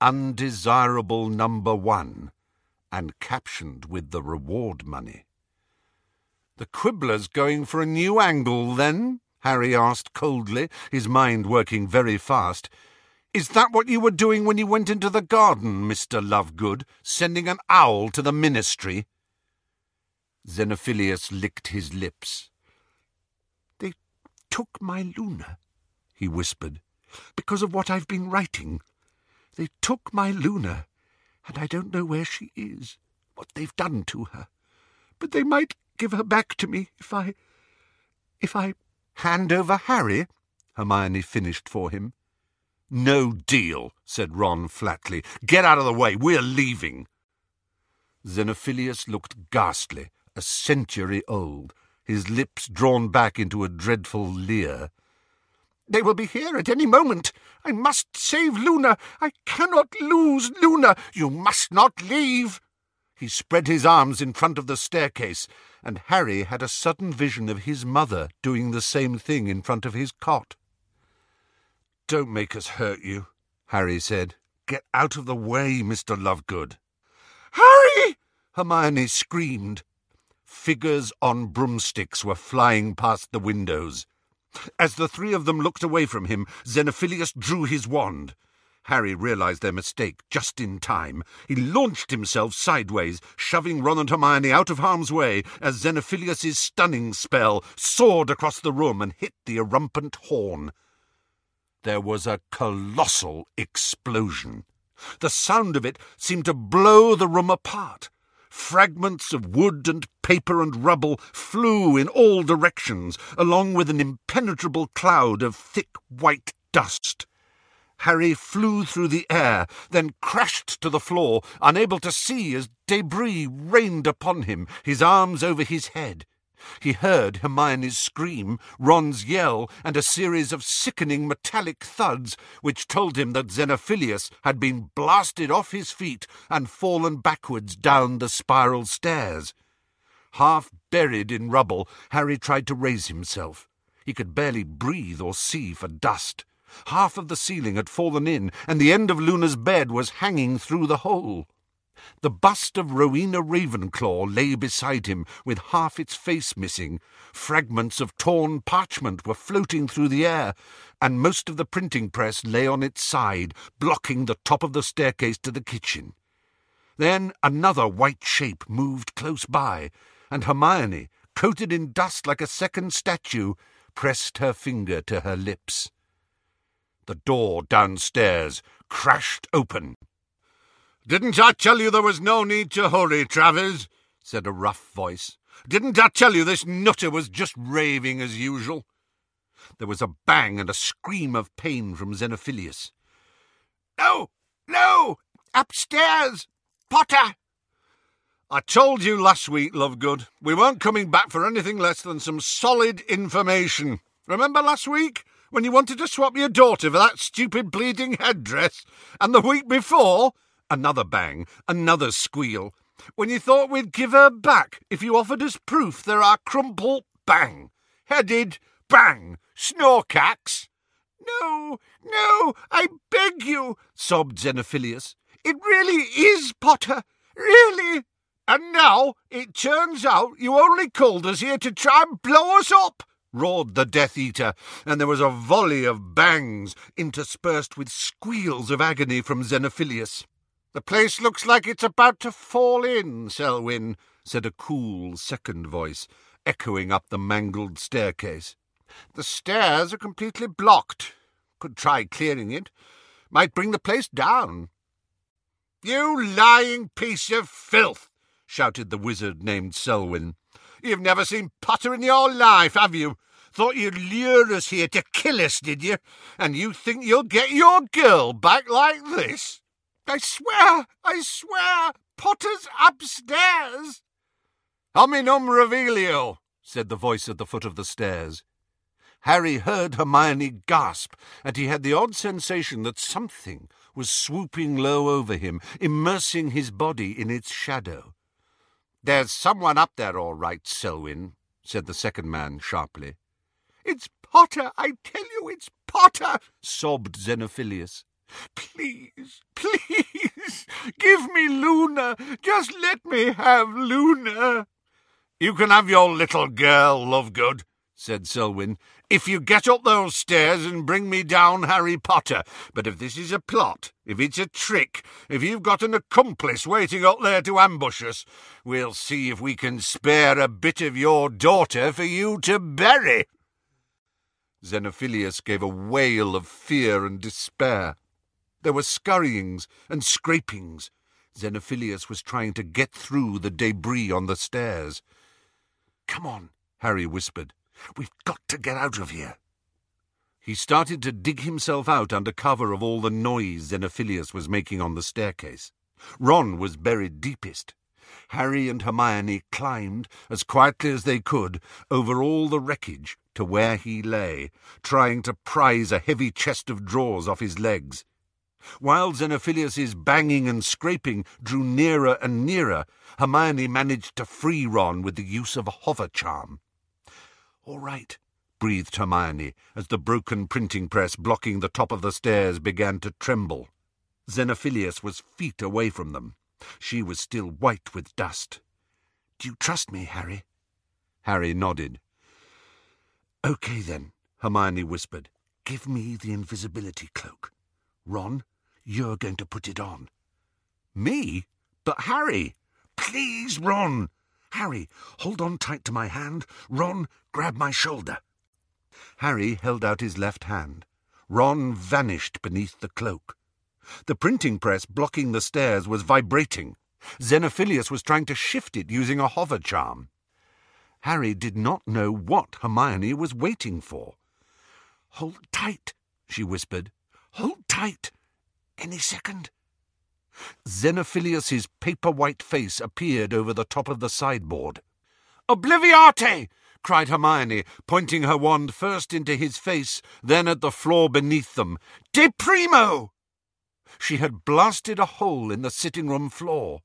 Undesirable 0.00 1.28
Number 1.28 1.74
One, 1.74 2.30
and 2.90 3.18
captioned 3.20 3.86
with 3.86 4.10
the 4.10 4.22
reward 4.22 4.86
money. 4.86 5.24
The 6.56 6.66
quibbler's 6.66 7.28
going 7.28 7.64
for 7.64 7.80
a 7.80 7.86
new 7.86 8.20
angle, 8.20 8.74
then? 8.74 9.20
Harry 9.40 9.74
asked 9.74 10.12
coldly, 10.12 10.68
his 10.90 11.08
mind 11.08 11.46
working 11.46 11.88
very 11.88 12.18
fast. 12.18 12.68
Is 13.32 13.48
that 13.48 13.72
what 13.72 13.88
you 13.88 14.00
were 14.00 14.10
doing 14.10 14.44
when 14.44 14.58
you 14.58 14.66
went 14.66 14.90
into 14.90 15.08
the 15.08 15.22
garden, 15.22 15.88
Mr. 15.88 16.20
Lovegood, 16.20 16.82
sending 17.02 17.48
an 17.48 17.58
owl 17.68 18.10
to 18.10 18.22
the 18.22 18.32
ministry? 18.32 19.06
Xenophilius 20.46 21.30
licked 21.30 21.68
his 21.68 21.94
lips. 21.94 22.50
They 23.78 23.92
took 24.50 24.68
my 24.80 25.12
Luna, 25.16 25.58
he 26.14 26.28
whispered, 26.28 26.80
because 27.36 27.62
of 27.62 27.74
what 27.74 27.90
I've 27.90 28.08
been 28.08 28.30
writing. 28.30 28.80
They 29.56 29.68
took 29.80 30.12
my 30.12 30.30
Luna, 30.30 30.86
and 31.46 31.58
I 31.58 31.66
don't 31.66 31.92
know 31.92 32.04
where 32.04 32.24
she 32.24 32.52
is, 32.56 32.96
what 33.34 33.48
they've 33.54 33.74
done 33.76 34.04
to 34.04 34.24
her. 34.32 34.48
But 35.18 35.32
they 35.32 35.42
might 35.42 35.74
give 35.98 36.12
her 36.12 36.24
back 36.24 36.54
to 36.56 36.66
me 36.66 36.90
if 36.98 37.12
I... 37.12 37.34
if 38.40 38.56
I... 38.56 38.74
Hand 39.14 39.52
over 39.52 39.76
Harry? 39.76 40.26
Hermione 40.74 41.20
finished 41.20 41.68
for 41.68 41.90
him. 41.90 42.14
No 42.88 43.32
deal, 43.32 43.92
said 44.04 44.36
Ron 44.36 44.66
flatly. 44.68 45.22
Get 45.44 45.64
out 45.64 45.78
of 45.78 45.84
the 45.84 45.92
way, 45.92 46.16
we're 46.16 46.42
leaving. 46.42 47.06
Xenophilius 48.26 49.08
looked 49.08 49.50
ghastly, 49.50 50.10
a 50.34 50.42
century 50.42 51.22
old, 51.28 51.72
his 52.02 52.28
lips 52.28 52.66
drawn 52.66 53.08
back 53.08 53.38
into 53.38 53.62
a 53.62 53.68
dreadful 53.68 54.26
leer. 54.26 54.90
They 55.90 56.02
will 56.02 56.14
be 56.14 56.26
here 56.26 56.56
at 56.56 56.68
any 56.68 56.86
moment. 56.86 57.32
I 57.64 57.72
must 57.72 58.16
save 58.16 58.56
Luna. 58.56 58.96
I 59.20 59.32
cannot 59.44 59.88
lose 60.00 60.52
Luna. 60.62 60.94
You 61.12 61.28
must 61.28 61.72
not 61.72 62.00
leave. 62.00 62.60
He 63.16 63.26
spread 63.26 63.66
his 63.66 63.84
arms 63.84 64.22
in 64.22 64.32
front 64.32 64.56
of 64.56 64.68
the 64.68 64.76
staircase, 64.76 65.48
and 65.82 66.00
Harry 66.06 66.44
had 66.44 66.62
a 66.62 66.68
sudden 66.68 67.12
vision 67.12 67.48
of 67.48 67.64
his 67.64 67.84
mother 67.84 68.28
doing 68.40 68.70
the 68.70 68.80
same 68.80 69.18
thing 69.18 69.48
in 69.48 69.62
front 69.62 69.84
of 69.84 69.92
his 69.92 70.12
cot. 70.12 70.54
Don't 72.06 72.32
make 72.32 72.54
us 72.54 72.68
hurt 72.68 73.00
you, 73.00 73.26
Harry 73.66 73.98
said. 73.98 74.36
Get 74.66 74.84
out 74.94 75.16
of 75.16 75.26
the 75.26 75.34
way, 75.34 75.80
Mr. 75.82 76.16
Lovegood. 76.16 76.76
Harry! 77.52 78.16
Hermione 78.52 79.08
screamed. 79.08 79.82
Figures 80.44 81.12
on 81.20 81.46
broomsticks 81.46 82.24
were 82.24 82.36
flying 82.36 82.94
past 82.94 83.32
the 83.32 83.40
windows. 83.40 84.06
As 84.78 84.96
the 84.96 85.08
three 85.08 85.32
of 85.32 85.44
them 85.44 85.60
looked 85.60 85.82
away 85.82 86.06
from 86.06 86.24
him, 86.24 86.46
Xenophilius 86.66 87.32
drew 87.32 87.64
his 87.64 87.86
wand. 87.86 88.34
Harry 88.84 89.14
realized 89.14 89.62
their 89.62 89.72
mistake 89.72 90.22
just 90.30 90.60
in 90.60 90.78
time. 90.78 91.22
He 91.46 91.54
launched 91.54 92.10
himself 92.10 92.54
sideways, 92.54 93.20
shoving 93.36 93.82
Ron 93.82 93.98
and 93.98 94.10
Hermione 94.10 94.50
out 94.50 94.70
of 94.70 94.78
harm's 94.78 95.12
way 95.12 95.42
as 95.60 95.76
Xenophilius's 95.76 96.58
stunning 96.58 97.12
spell 97.12 97.62
soared 97.76 98.30
across 98.30 98.58
the 98.58 98.72
room 98.72 99.00
and 99.00 99.12
hit 99.16 99.34
the 99.46 99.58
erumpent 99.58 100.16
horn. 100.16 100.72
There 101.82 102.00
was 102.00 102.26
a 102.26 102.40
colossal 102.50 103.46
explosion. 103.56 104.64
The 105.20 105.30
sound 105.30 105.76
of 105.76 105.86
it 105.86 105.98
seemed 106.16 106.44
to 106.46 106.54
blow 106.54 107.14
the 107.14 107.28
room 107.28 107.50
apart. 107.50 108.10
Fragments 108.50 109.32
of 109.32 109.54
wood 109.54 109.88
and 109.88 110.06
paper 110.22 110.60
and 110.60 110.84
rubble 110.84 111.18
flew 111.32 111.96
in 111.96 112.08
all 112.08 112.42
directions, 112.42 113.16
along 113.38 113.74
with 113.74 113.88
an 113.88 114.00
impenetrable 114.00 114.88
cloud 114.88 115.42
of 115.42 115.56
thick 115.56 115.88
white 116.08 116.52
dust. 116.72 117.26
Harry 117.98 118.34
flew 118.34 118.84
through 118.84 119.08
the 119.08 119.26
air, 119.30 119.66
then 119.90 120.10
crashed 120.20 120.80
to 120.80 120.90
the 120.90 121.00
floor, 121.00 121.42
unable 121.62 121.98
to 122.00 122.10
see 122.10 122.54
as 122.54 122.68
debris 122.86 123.46
rained 123.46 124.06
upon 124.06 124.42
him, 124.42 124.66
his 124.82 125.02
arms 125.02 125.44
over 125.44 125.62
his 125.62 125.88
head. 125.88 126.26
He 126.80 126.92
heard 126.92 127.38
Hermione's 127.38 127.98
scream, 127.98 128.58
Ron's 128.78 129.24
yell, 129.24 129.70
and 129.84 129.96
a 129.96 130.02
series 130.02 130.52
of 130.52 130.64
sickening 130.64 131.26
metallic 131.26 131.84
thuds 131.84 132.36
which 132.60 132.88
told 132.88 133.16
him 133.16 133.32
that 133.32 133.50
Xenophilius 133.50 134.30
had 134.42 134.60
been 134.60 134.90
blasted 134.94 135.50
off 135.50 135.72
his 135.72 135.90
feet 135.90 136.26
and 136.48 136.70
fallen 136.70 137.16
backwards 137.16 137.76
down 137.76 138.18
the 138.18 138.28
spiral 138.28 138.84
stairs. 138.86 139.54
Half 140.32 140.70
buried 140.90 141.32
in 141.32 141.50
rubble, 141.50 141.88
Harry 142.10 142.38
tried 142.38 142.66
to 142.68 142.74
raise 142.74 143.08
himself. 143.08 143.68
He 144.04 144.14
could 144.14 144.34
barely 144.34 144.64
breathe 144.64 145.20
or 145.20 145.34
see 145.34 145.72
for 145.74 145.88
dust. 145.88 146.44
Half 146.86 147.18
of 147.18 147.28
the 147.28 147.36
ceiling 147.36 147.76
had 147.76 147.88
fallen 147.88 148.26
in, 148.26 148.52
and 148.68 148.80
the 148.80 148.92
end 148.92 149.10
of 149.10 149.20
Luna's 149.20 149.56
bed 149.56 149.90
was 149.90 150.10
hanging 150.10 150.58
through 150.58 150.86
the 150.86 150.98
hole. 150.98 151.46
The 152.22 152.30
bust 152.30 152.78
of 152.78 152.92
Rowena 152.92 153.42
Ravenclaw 153.42 154.34
lay 154.34 154.54
beside 154.54 155.06
him, 155.06 155.26
with 155.44 155.58
half 155.58 155.98
its 155.98 156.14
face 156.14 156.56
missing. 156.56 157.00
Fragments 157.32 158.00
of 158.00 158.16
torn 158.16 158.60
parchment 158.60 159.26
were 159.26 159.34
floating 159.34 159.88
through 159.88 160.08
the 160.08 160.26
air, 160.26 160.54
and 161.00 161.20
most 161.20 161.48
of 161.48 161.56
the 161.56 161.64
printing 161.64 162.10
press 162.10 162.44
lay 162.44 162.66
on 162.66 162.82
its 162.82 163.02
side, 163.02 163.54
blocking 163.78 164.24
the 164.24 164.38
top 164.44 164.62
of 164.62 164.72
the 164.72 164.82
staircase 164.82 165.38
to 165.38 165.50
the 165.50 165.62
kitchen. 165.62 166.14
Then 166.96 167.32
another 167.42 167.88
white 167.88 168.22
shape 168.22 168.64
moved 168.68 169.14
close 169.14 169.46
by, 169.46 169.90
and 170.30 170.44
Hermione, 170.44 171.08
coated 171.34 171.72
in 171.72 171.92
dust 171.92 172.26
like 172.26 172.40
a 172.40 172.46
second 172.46 172.92
statue, 172.92 173.54
pressed 173.94 174.38
her 174.38 174.52
finger 174.52 175.00
to 175.02 175.20
her 175.20 175.36
lips. 175.36 175.90
The 177.06 177.14
door 177.14 177.62
downstairs 177.62 178.62
crashed 178.88 179.46
open. 179.52 179.96
Didn't 181.06 181.38
I 181.40 181.52
tell 181.52 181.80
you 181.80 181.90
there 181.90 182.02
was 182.02 182.20
no 182.20 182.44
need 182.44 182.70
to 182.72 182.90
hurry, 182.90 183.24
Travers? 183.24 183.88
said 184.22 184.46
a 184.46 184.52
rough 184.52 184.90
voice. 184.94 185.36
Didn't 185.68 185.98
I 185.98 186.08
tell 186.08 186.34
you 186.34 186.44
this 186.44 186.66
nutter 186.66 187.10
was 187.10 187.28
just 187.28 187.54
raving 187.56 188.20
as 188.20 188.38
usual? 188.38 188.84
There 189.78 189.88
was 189.88 190.02
a 190.02 190.14
bang 190.26 190.60
and 190.60 190.70
a 190.70 190.74
scream 190.74 191.34
of 191.34 191.54
pain 191.56 191.94
from 191.94 192.14
Xenophilius. 192.14 192.92
No, 193.98 194.30
no, 194.66 195.18
Upstairs! 195.52 196.46
Potter! 196.88 197.34
I 198.50 198.60
told 198.60 199.02
you 199.02 199.20
last 199.20 199.48
week, 199.48 199.74
Lovegood, 199.74 200.28
we 200.40 200.54
weren't 200.54 200.80
coming 200.80 201.10
back 201.10 201.30
for 201.30 201.44
anything 201.46 201.78
less 201.78 202.02
than 202.02 202.20
some 202.20 202.40
solid 202.40 203.00
information. 203.02 204.00
Remember 204.28 204.62
last 204.62 204.86
week? 204.86 205.24
When 205.50 205.64
you 205.64 205.72
wanted 205.72 205.98
to 205.98 206.06
swap 206.06 206.36
your 206.36 206.48
daughter 206.48 206.88
for 206.88 206.98
that 206.98 207.18
stupid 207.18 207.72
bleeding 207.72 208.12
headdress? 208.20 208.84
And 209.20 209.34
the 209.34 209.40
week 209.40 209.68
before? 209.68 210.32
Another 210.70 211.02
bang, 211.02 211.48
another 211.66 212.12
squeal. 212.12 212.72
When 213.16 213.28
you 213.28 213.40
thought 213.40 213.70
we'd 213.70 213.92
give 213.92 214.12
her 214.12 214.30
back 214.30 214.78
if 214.88 215.02
you 215.02 215.16
offered 215.16 215.42
us 215.42 215.58
proof 215.66 216.04
there 216.04 216.22
are 216.22 216.38
crumple, 216.46 217.06
bang. 217.26 217.70
Headed, 218.04 218.58
bang. 218.88 219.38
Snorkacks. 219.56 220.68
No, 221.20 221.78
no, 222.04 222.54
I 222.70 222.86
beg 223.10 223.42
you, 223.44 223.76
sobbed 223.94 224.38
Xenophilius. 224.38 225.16
It 225.44 225.56
really 225.64 226.04
is 226.04 226.52
Potter. 226.60 227.02
Really. 227.36 228.04
And 228.46 228.72
now 228.72 229.14
it 229.30 229.54
turns 229.54 230.04
out 230.04 230.38
you 230.38 230.54
only 230.54 230.88
called 230.88 231.26
us 231.26 231.40
here 231.40 231.58
to 231.58 231.72
try 231.72 232.04
and 232.08 232.22
blow 232.22 232.58
us 232.58 232.70
up, 232.70 233.02
roared 233.32 233.74
the 233.74 233.84
Death 233.84 234.16
Eater, 234.16 234.54
and 234.86 235.00
there 235.00 235.06
was 235.08 235.20
a 235.20 235.30
volley 235.30 235.84
of 235.84 236.14
bangs 236.14 236.74
interspersed 236.96 237.76
with 237.76 237.88
squeals 237.88 238.70
of 238.70 238.80
agony 238.80 239.20
from 239.20 239.42
Xenophilius. 239.42 240.24
The 240.72 240.80
place 240.80 241.20
looks 241.20 241.44
like 241.44 241.66
it's 241.66 241.82
about 241.82 242.20
to 242.20 242.30
fall 242.30 242.84
in, 242.84 243.28
Selwyn, 243.28 243.96
said 244.24 244.46
a 244.46 244.52
cool 244.52 245.16
second 245.16 245.66
voice, 245.66 246.06
echoing 246.46 246.92
up 246.92 247.08
the 247.08 247.18
mangled 247.18 247.76
staircase. 247.76 248.54
The 249.14 249.24
stairs 249.24 249.92
are 249.92 249.98
completely 249.98 250.46
blocked. 250.46 251.14
Could 251.58 251.76
try 251.76 252.04
clearing 252.04 252.52
it. 252.52 252.70
Might 253.30 253.52
bring 253.52 253.72
the 253.72 253.80
place 253.80 254.06
down. 254.06 254.68
You 255.82 256.24
lying 256.24 256.90
piece 256.94 257.32
of 257.32 257.48
filth! 257.48 258.08
shouted 258.46 258.90
the 258.90 258.98
wizard 258.98 259.42
named 259.42 259.74
Selwyn. 259.74 260.36
You've 260.84 261.00
never 261.00 261.24
seen 261.24 261.50
Potter 261.60 261.92
in 261.94 262.02
your 262.02 262.32
life, 262.32 262.74
have 262.74 262.94
you? 262.94 263.16
Thought 263.52 263.74
you'd 263.74 263.98
lure 263.98 264.52
us 264.54 264.68
here 264.68 264.86
to 264.88 265.02
kill 265.12 265.40
us, 265.40 265.58
did 265.58 265.82
you? 265.82 265.96
And 266.38 266.54
you 266.54 266.72
think 266.72 267.04
you'll 267.04 267.24
get 267.24 267.50
your 267.50 267.80
girl 267.92 268.32
back 268.32 268.70
like 268.70 269.02
this? 269.04 269.60
I 270.10 270.18
swear, 270.18 270.86
I 271.04 271.22
swear, 271.22 271.92
Potter's 272.16 272.66
upstairs. 272.84 274.02
Hominum 274.92 275.46
revelio, 275.48 276.38
said 276.60 276.88
the 276.88 276.96
voice 276.96 277.28
at 277.28 277.38
the 277.38 277.46
foot 277.46 277.64
of 277.64 277.76
the 277.76 277.84
stairs. 277.84 278.42
Harry 279.20 279.58
heard 279.58 279.94
Hermione 279.94 280.62
gasp, 280.66 281.14
and 281.44 281.56
he 281.56 281.68
had 281.68 281.84
the 281.84 281.92
odd 281.92 282.16
sensation 282.16 282.82
that 282.82 282.98
something 282.98 283.68
was 283.94 284.10
swooping 284.10 284.76
low 284.76 285.08
over 285.10 285.36
him, 285.36 285.60
immersing 285.80 286.50
his 286.50 286.72
body 286.72 287.12
in 287.12 287.30
its 287.30 287.52
shadow. 287.52 288.12
There's 289.04 289.30
someone 289.30 289.78
up 289.78 289.92
there, 289.94 290.18
all 290.18 290.34
right, 290.34 290.66
Selwyn, 290.66 291.34
said 291.62 291.86
the 291.86 291.94
second 291.94 292.28
man 292.28 292.58
sharply. 292.58 293.14
It's 293.84 294.08
Potter, 294.22 294.72
I 294.76 294.94
tell 295.04 295.24
you, 295.40 295.48
it's 295.50 295.68
Potter, 295.86 296.40
sobbed 296.60 297.16
Xenophilius. 297.16 298.02
Please, 298.54 299.40
please, 299.54 300.66
give 300.98 301.32
me 301.32 301.48
Luna. 301.48 302.16
Just 302.42 302.72
let 302.80 303.04
me 303.04 303.32
have 303.32 303.68
Luna. 303.68 304.66
You 305.38 305.54
can 305.54 305.70
have 305.70 305.88
your 305.88 306.10
little 306.12 306.48
girl, 306.48 307.04
Lovegood, 307.04 307.62
said 307.94 308.26
Selwyn, 308.26 308.78
if 309.10 309.26
you 309.26 309.40
get 309.40 309.66
up 309.66 309.84
those 309.84 310.14
stairs 310.14 310.64
and 310.64 310.86
bring 310.86 311.10
me 311.10 311.22
down 311.22 311.64
Harry 311.64 311.98
Potter. 311.98 312.42
But 312.72 312.86
if 312.86 312.98
this 312.98 313.18
is 313.18 313.32
a 313.32 313.40
plot, 313.40 313.92
if 314.06 314.20
it's 314.20 314.38
a 314.38 314.46
trick, 314.46 315.04
if 315.28 315.42
you've 315.42 315.62
got 315.62 315.82
an 315.82 315.94
accomplice 315.94 316.66
waiting 316.66 317.04
up 317.04 317.18
there 317.22 317.42
to 317.42 317.58
ambush 317.58 318.02
us, 318.02 318.24
we'll 318.64 318.94
see 318.94 319.30
if 319.30 319.40
we 319.40 319.56
can 319.56 319.80
spare 319.80 320.38
a 320.38 320.48
bit 320.48 320.80
of 320.80 320.96
your 320.96 321.28
daughter 321.28 321.92
for 321.92 322.04
you 322.04 322.38
to 322.40 322.58
bury. 322.58 323.24
Xenophilius 324.64 325.42
gave 325.42 325.62
a 325.62 325.68
wail 325.68 326.36
of 326.36 326.46
fear 326.46 327.06
and 327.06 327.20
despair. 327.20 327.96
There 328.62 328.72
were 328.72 328.82
scurryings 328.82 329.66
and 329.88 330.04
scrapings. 330.04 330.90
Xenophilius 331.36 332.08
was 332.08 332.22
trying 332.22 332.52
to 332.54 332.62
get 332.62 332.92
through 332.92 333.38
the 333.38 333.50
debris 333.50 334.10
on 334.10 334.26
the 334.26 334.36
stairs. 334.36 335.02
Come 336.06 336.26
on, 336.26 336.50
Harry 336.78 337.06
whispered. 337.06 337.52
We've 337.96 338.10
got 338.24 338.40
to 338.48 338.58
get 338.58 338.76
out 338.76 338.98
of 338.98 339.10
here. 339.10 339.36
He 340.40 340.54
started 340.54 341.02
to 341.02 341.12
dig 341.12 341.40
himself 341.40 341.88
out 341.88 342.12
under 342.12 342.32
cover 342.32 342.72
of 342.72 342.82
all 342.82 343.00
the 343.00 343.10
noise 343.10 343.70
Xenophilius 343.70 344.34
was 344.34 344.48
making 344.48 344.80
on 344.80 344.94
the 344.94 345.02
staircase. 345.02 345.72
Ron 346.18 346.58
was 346.58 346.76
buried 346.76 347.20
deepest. 347.20 347.74
Harry 348.28 348.68
and 348.68 348.82
Hermione 348.82 349.42
climbed, 349.52 350.08
as 350.28 350.42
quietly 350.42 350.90
as 350.90 351.04
they 351.04 351.20
could, 351.20 351.60
over 351.90 352.22
all 352.22 352.48
the 352.48 352.60
wreckage 352.60 353.16
to 353.34 353.44
where 353.44 353.76
he 353.76 354.02
lay, 354.02 354.50
trying 354.82 355.22
to 355.22 355.34
prise 355.34 355.92
a 355.92 355.98
heavy 355.98 356.30
chest 356.30 356.68
of 356.70 356.84
drawers 356.84 357.28
off 357.28 357.40
his 357.40 357.58
legs. 357.58 358.04
While 358.78 359.12
Xenophilius's 359.12 359.94
banging 359.94 360.48
and 360.48 360.64
scraping 360.64 361.24
drew 361.42 361.64
nearer 361.64 362.18
and 362.22 362.44
nearer, 362.46 362.84
Hermione 363.18 363.68
managed 363.68 364.16
to 364.16 364.24
free 364.24 364.66
Ron 364.66 365.02
with 365.02 365.16
the 365.16 365.24
use 365.24 365.56
of 365.56 365.68
a 365.68 365.72
hover 365.72 366.08
charm. 366.08 366.60
All 367.64 367.78
right, 367.78 368.16
breathed 368.58 368.96
Hermione, 368.96 369.54
as 369.74 369.88
the 369.88 369.98
broken 369.98 370.46
printing 370.46 370.88
press 370.88 371.16
blocking 371.16 371.60
the 371.60 371.68
top 371.68 371.92
of 371.92 372.02
the 372.02 372.12
stairs 372.12 372.58
began 372.58 373.00
to 373.00 373.12
tremble. 373.18 373.68
Xenophilius 374.30 375.02
was 375.02 375.22
feet 375.36 375.60
away 375.60 375.90
from 375.90 376.12
them. 376.12 376.34
She 376.78 377.02
was 377.02 377.18
still 377.18 377.46
white 377.46 377.94
with 377.94 378.14
dust. 378.16 378.60
Do 379.38 379.48
you 379.48 379.56
trust 379.58 379.90
me, 379.90 380.04
Harry? 380.04 380.44
Harry 381.22 381.54
nodded. 381.54 381.98
Okay, 383.44 383.80
then, 383.80 384.12
Hermione 384.38 384.84
whispered. 384.84 385.30
Give 385.64 385.88
me 385.88 386.16
the 386.16 386.32
invisibility 386.32 387.08
cloak. 387.14 387.52
Ron, 388.06 388.44
you're 388.90 389.16
going 389.16 389.36
to 389.36 389.46
put 389.46 389.68
it 389.68 389.78
on. 389.78 390.08
Me? 390.94 391.46
But 391.84 392.02
Harry! 392.02 392.56
Please, 392.96 393.58
Ron! 393.58 394.08
Harry, 394.52 394.88
hold 395.20 395.40
on 395.40 395.58
tight 395.58 395.84
to 395.84 395.92
my 395.92 396.08
hand. 396.08 396.44
Ron, 396.68 397.06
grab 397.30 397.56
my 397.56 397.70
shoulder. 397.70 398.18
Harry 399.18 399.54
held 399.54 399.84
out 399.84 400.00
his 400.00 400.18
left 400.18 400.44
hand. 400.44 400.84
Ron 401.28 401.72
vanished 401.72 402.42
beneath 402.42 402.80
the 402.80 402.88
cloak. 402.88 403.36
The 404.06 404.16
printing 404.16 404.58
press 404.58 404.86
blocking 404.86 405.30
the 405.30 405.40
stairs 405.40 405.86
was 405.86 406.02
vibrating. 406.02 406.74
Xenophilius 407.22 407.92
was 407.92 408.02
trying 408.02 408.26
to 408.26 408.34
shift 408.34 408.76
it 408.76 408.90
using 408.90 409.20
a 409.20 409.28
hover 409.28 409.60
charm. 409.60 410.08
Harry 411.02 411.32
did 411.32 411.56
not 411.56 411.86
know 411.86 412.12
what 412.12 412.56
Hermione 412.60 413.14
was 413.14 413.34
waiting 413.34 413.80
for. 413.80 414.14
Hold 415.10 415.38
tight, 415.52 415.94
she 416.28 416.42
whispered. 416.42 416.90
Hold 417.32 417.68
tight. 417.68 418.10
Any 418.80 418.98
second. 418.98 419.50
Xenophilius's 420.66 421.68
paper-white 421.80 422.42
face 422.42 422.80
appeared 422.80 423.34
over 423.34 423.52
the 423.52 423.66
top 423.66 423.88
of 423.88 424.00
the 424.00 424.08
sideboard. 424.08 424.80
Obliviate! 425.50 426.48
cried 426.82 427.10
Hermione, 427.10 427.64
pointing 427.86 428.22
her 428.22 428.38
wand 428.38 428.74
first 428.74 429.12
into 429.12 429.36
his 429.36 429.58
face, 429.58 430.00
then 430.22 430.48
at 430.48 430.62
the 430.62 430.70
floor 430.70 431.10
beneath 431.10 431.56
them. 431.56 431.76
Deprimo! 432.14 433.10
She 433.98 434.16
had 434.16 434.46
blasted 434.46 434.98
a 434.98 435.04
hole 435.04 435.52
in 435.52 435.60
the 435.60 435.70
sitting-room 435.70 436.30
floor. 436.30 436.80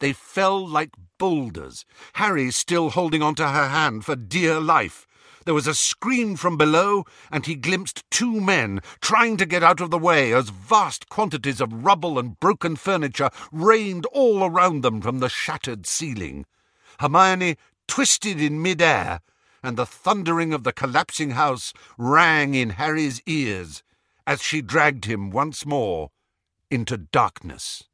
They 0.00 0.12
fell 0.12 0.66
like 0.66 0.90
boulders, 1.18 1.84
Harry 2.14 2.50
still 2.50 2.90
holding 2.90 3.22
on 3.22 3.36
to 3.36 3.48
her 3.48 3.68
hand 3.68 4.04
for 4.04 4.16
dear 4.16 4.58
life. 4.58 5.06
There 5.48 5.54
was 5.54 5.66
a 5.66 5.74
scream 5.74 6.36
from 6.36 6.58
below, 6.58 7.06
and 7.32 7.46
he 7.46 7.54
glimpsed 7.54 8.04
two 8.10 8.38
men 8.38 8.82
trying 9.00 9.38
to 9.38 9.46
get 9.46 9.62
out 9.62 9.80
of 9.80 9.90
the 9.90 9.96
way 9.96 10.34
as 10.34 10.50
vast 10.50 11.08
quantities 11.08 11.58
of 11.62 11.86
rubble 11.86 12.18
and 12.18 12.38
broken 12.38 12.76
furniture 12.76 13.30
rained 13.50 14.04
all 14.12 14.44
around 14.44 14.82
them 14.82 15.00
from 15.00 15.20
the 15.20 15.30
shattered 15.30 15.86
ceiling. 15.86 16.44
Hermione 17.00 17.56
twisted 17.86 18.42
in 18.42 18.60
mid-air, 18.60 19.22
and 19.62 19.78
the 19.78 19.86
thundering 19.86 20.52
of 20.52 20.64
the 20.64 20.72
collapsing 20.74 21.30
house 21.30 21.72
rang 21.96 22.54
in 22.54 22.68
Harry's 22.68 23.22
ears 23.24 23.82
as 24.26 24.42
she 24.42 24.60
dragged 24.60 25.06
him 25.06 25.30
once 25.30 25.64
more 25.64 26.10
into 26.70 26.98
darkness. 26.98 27.84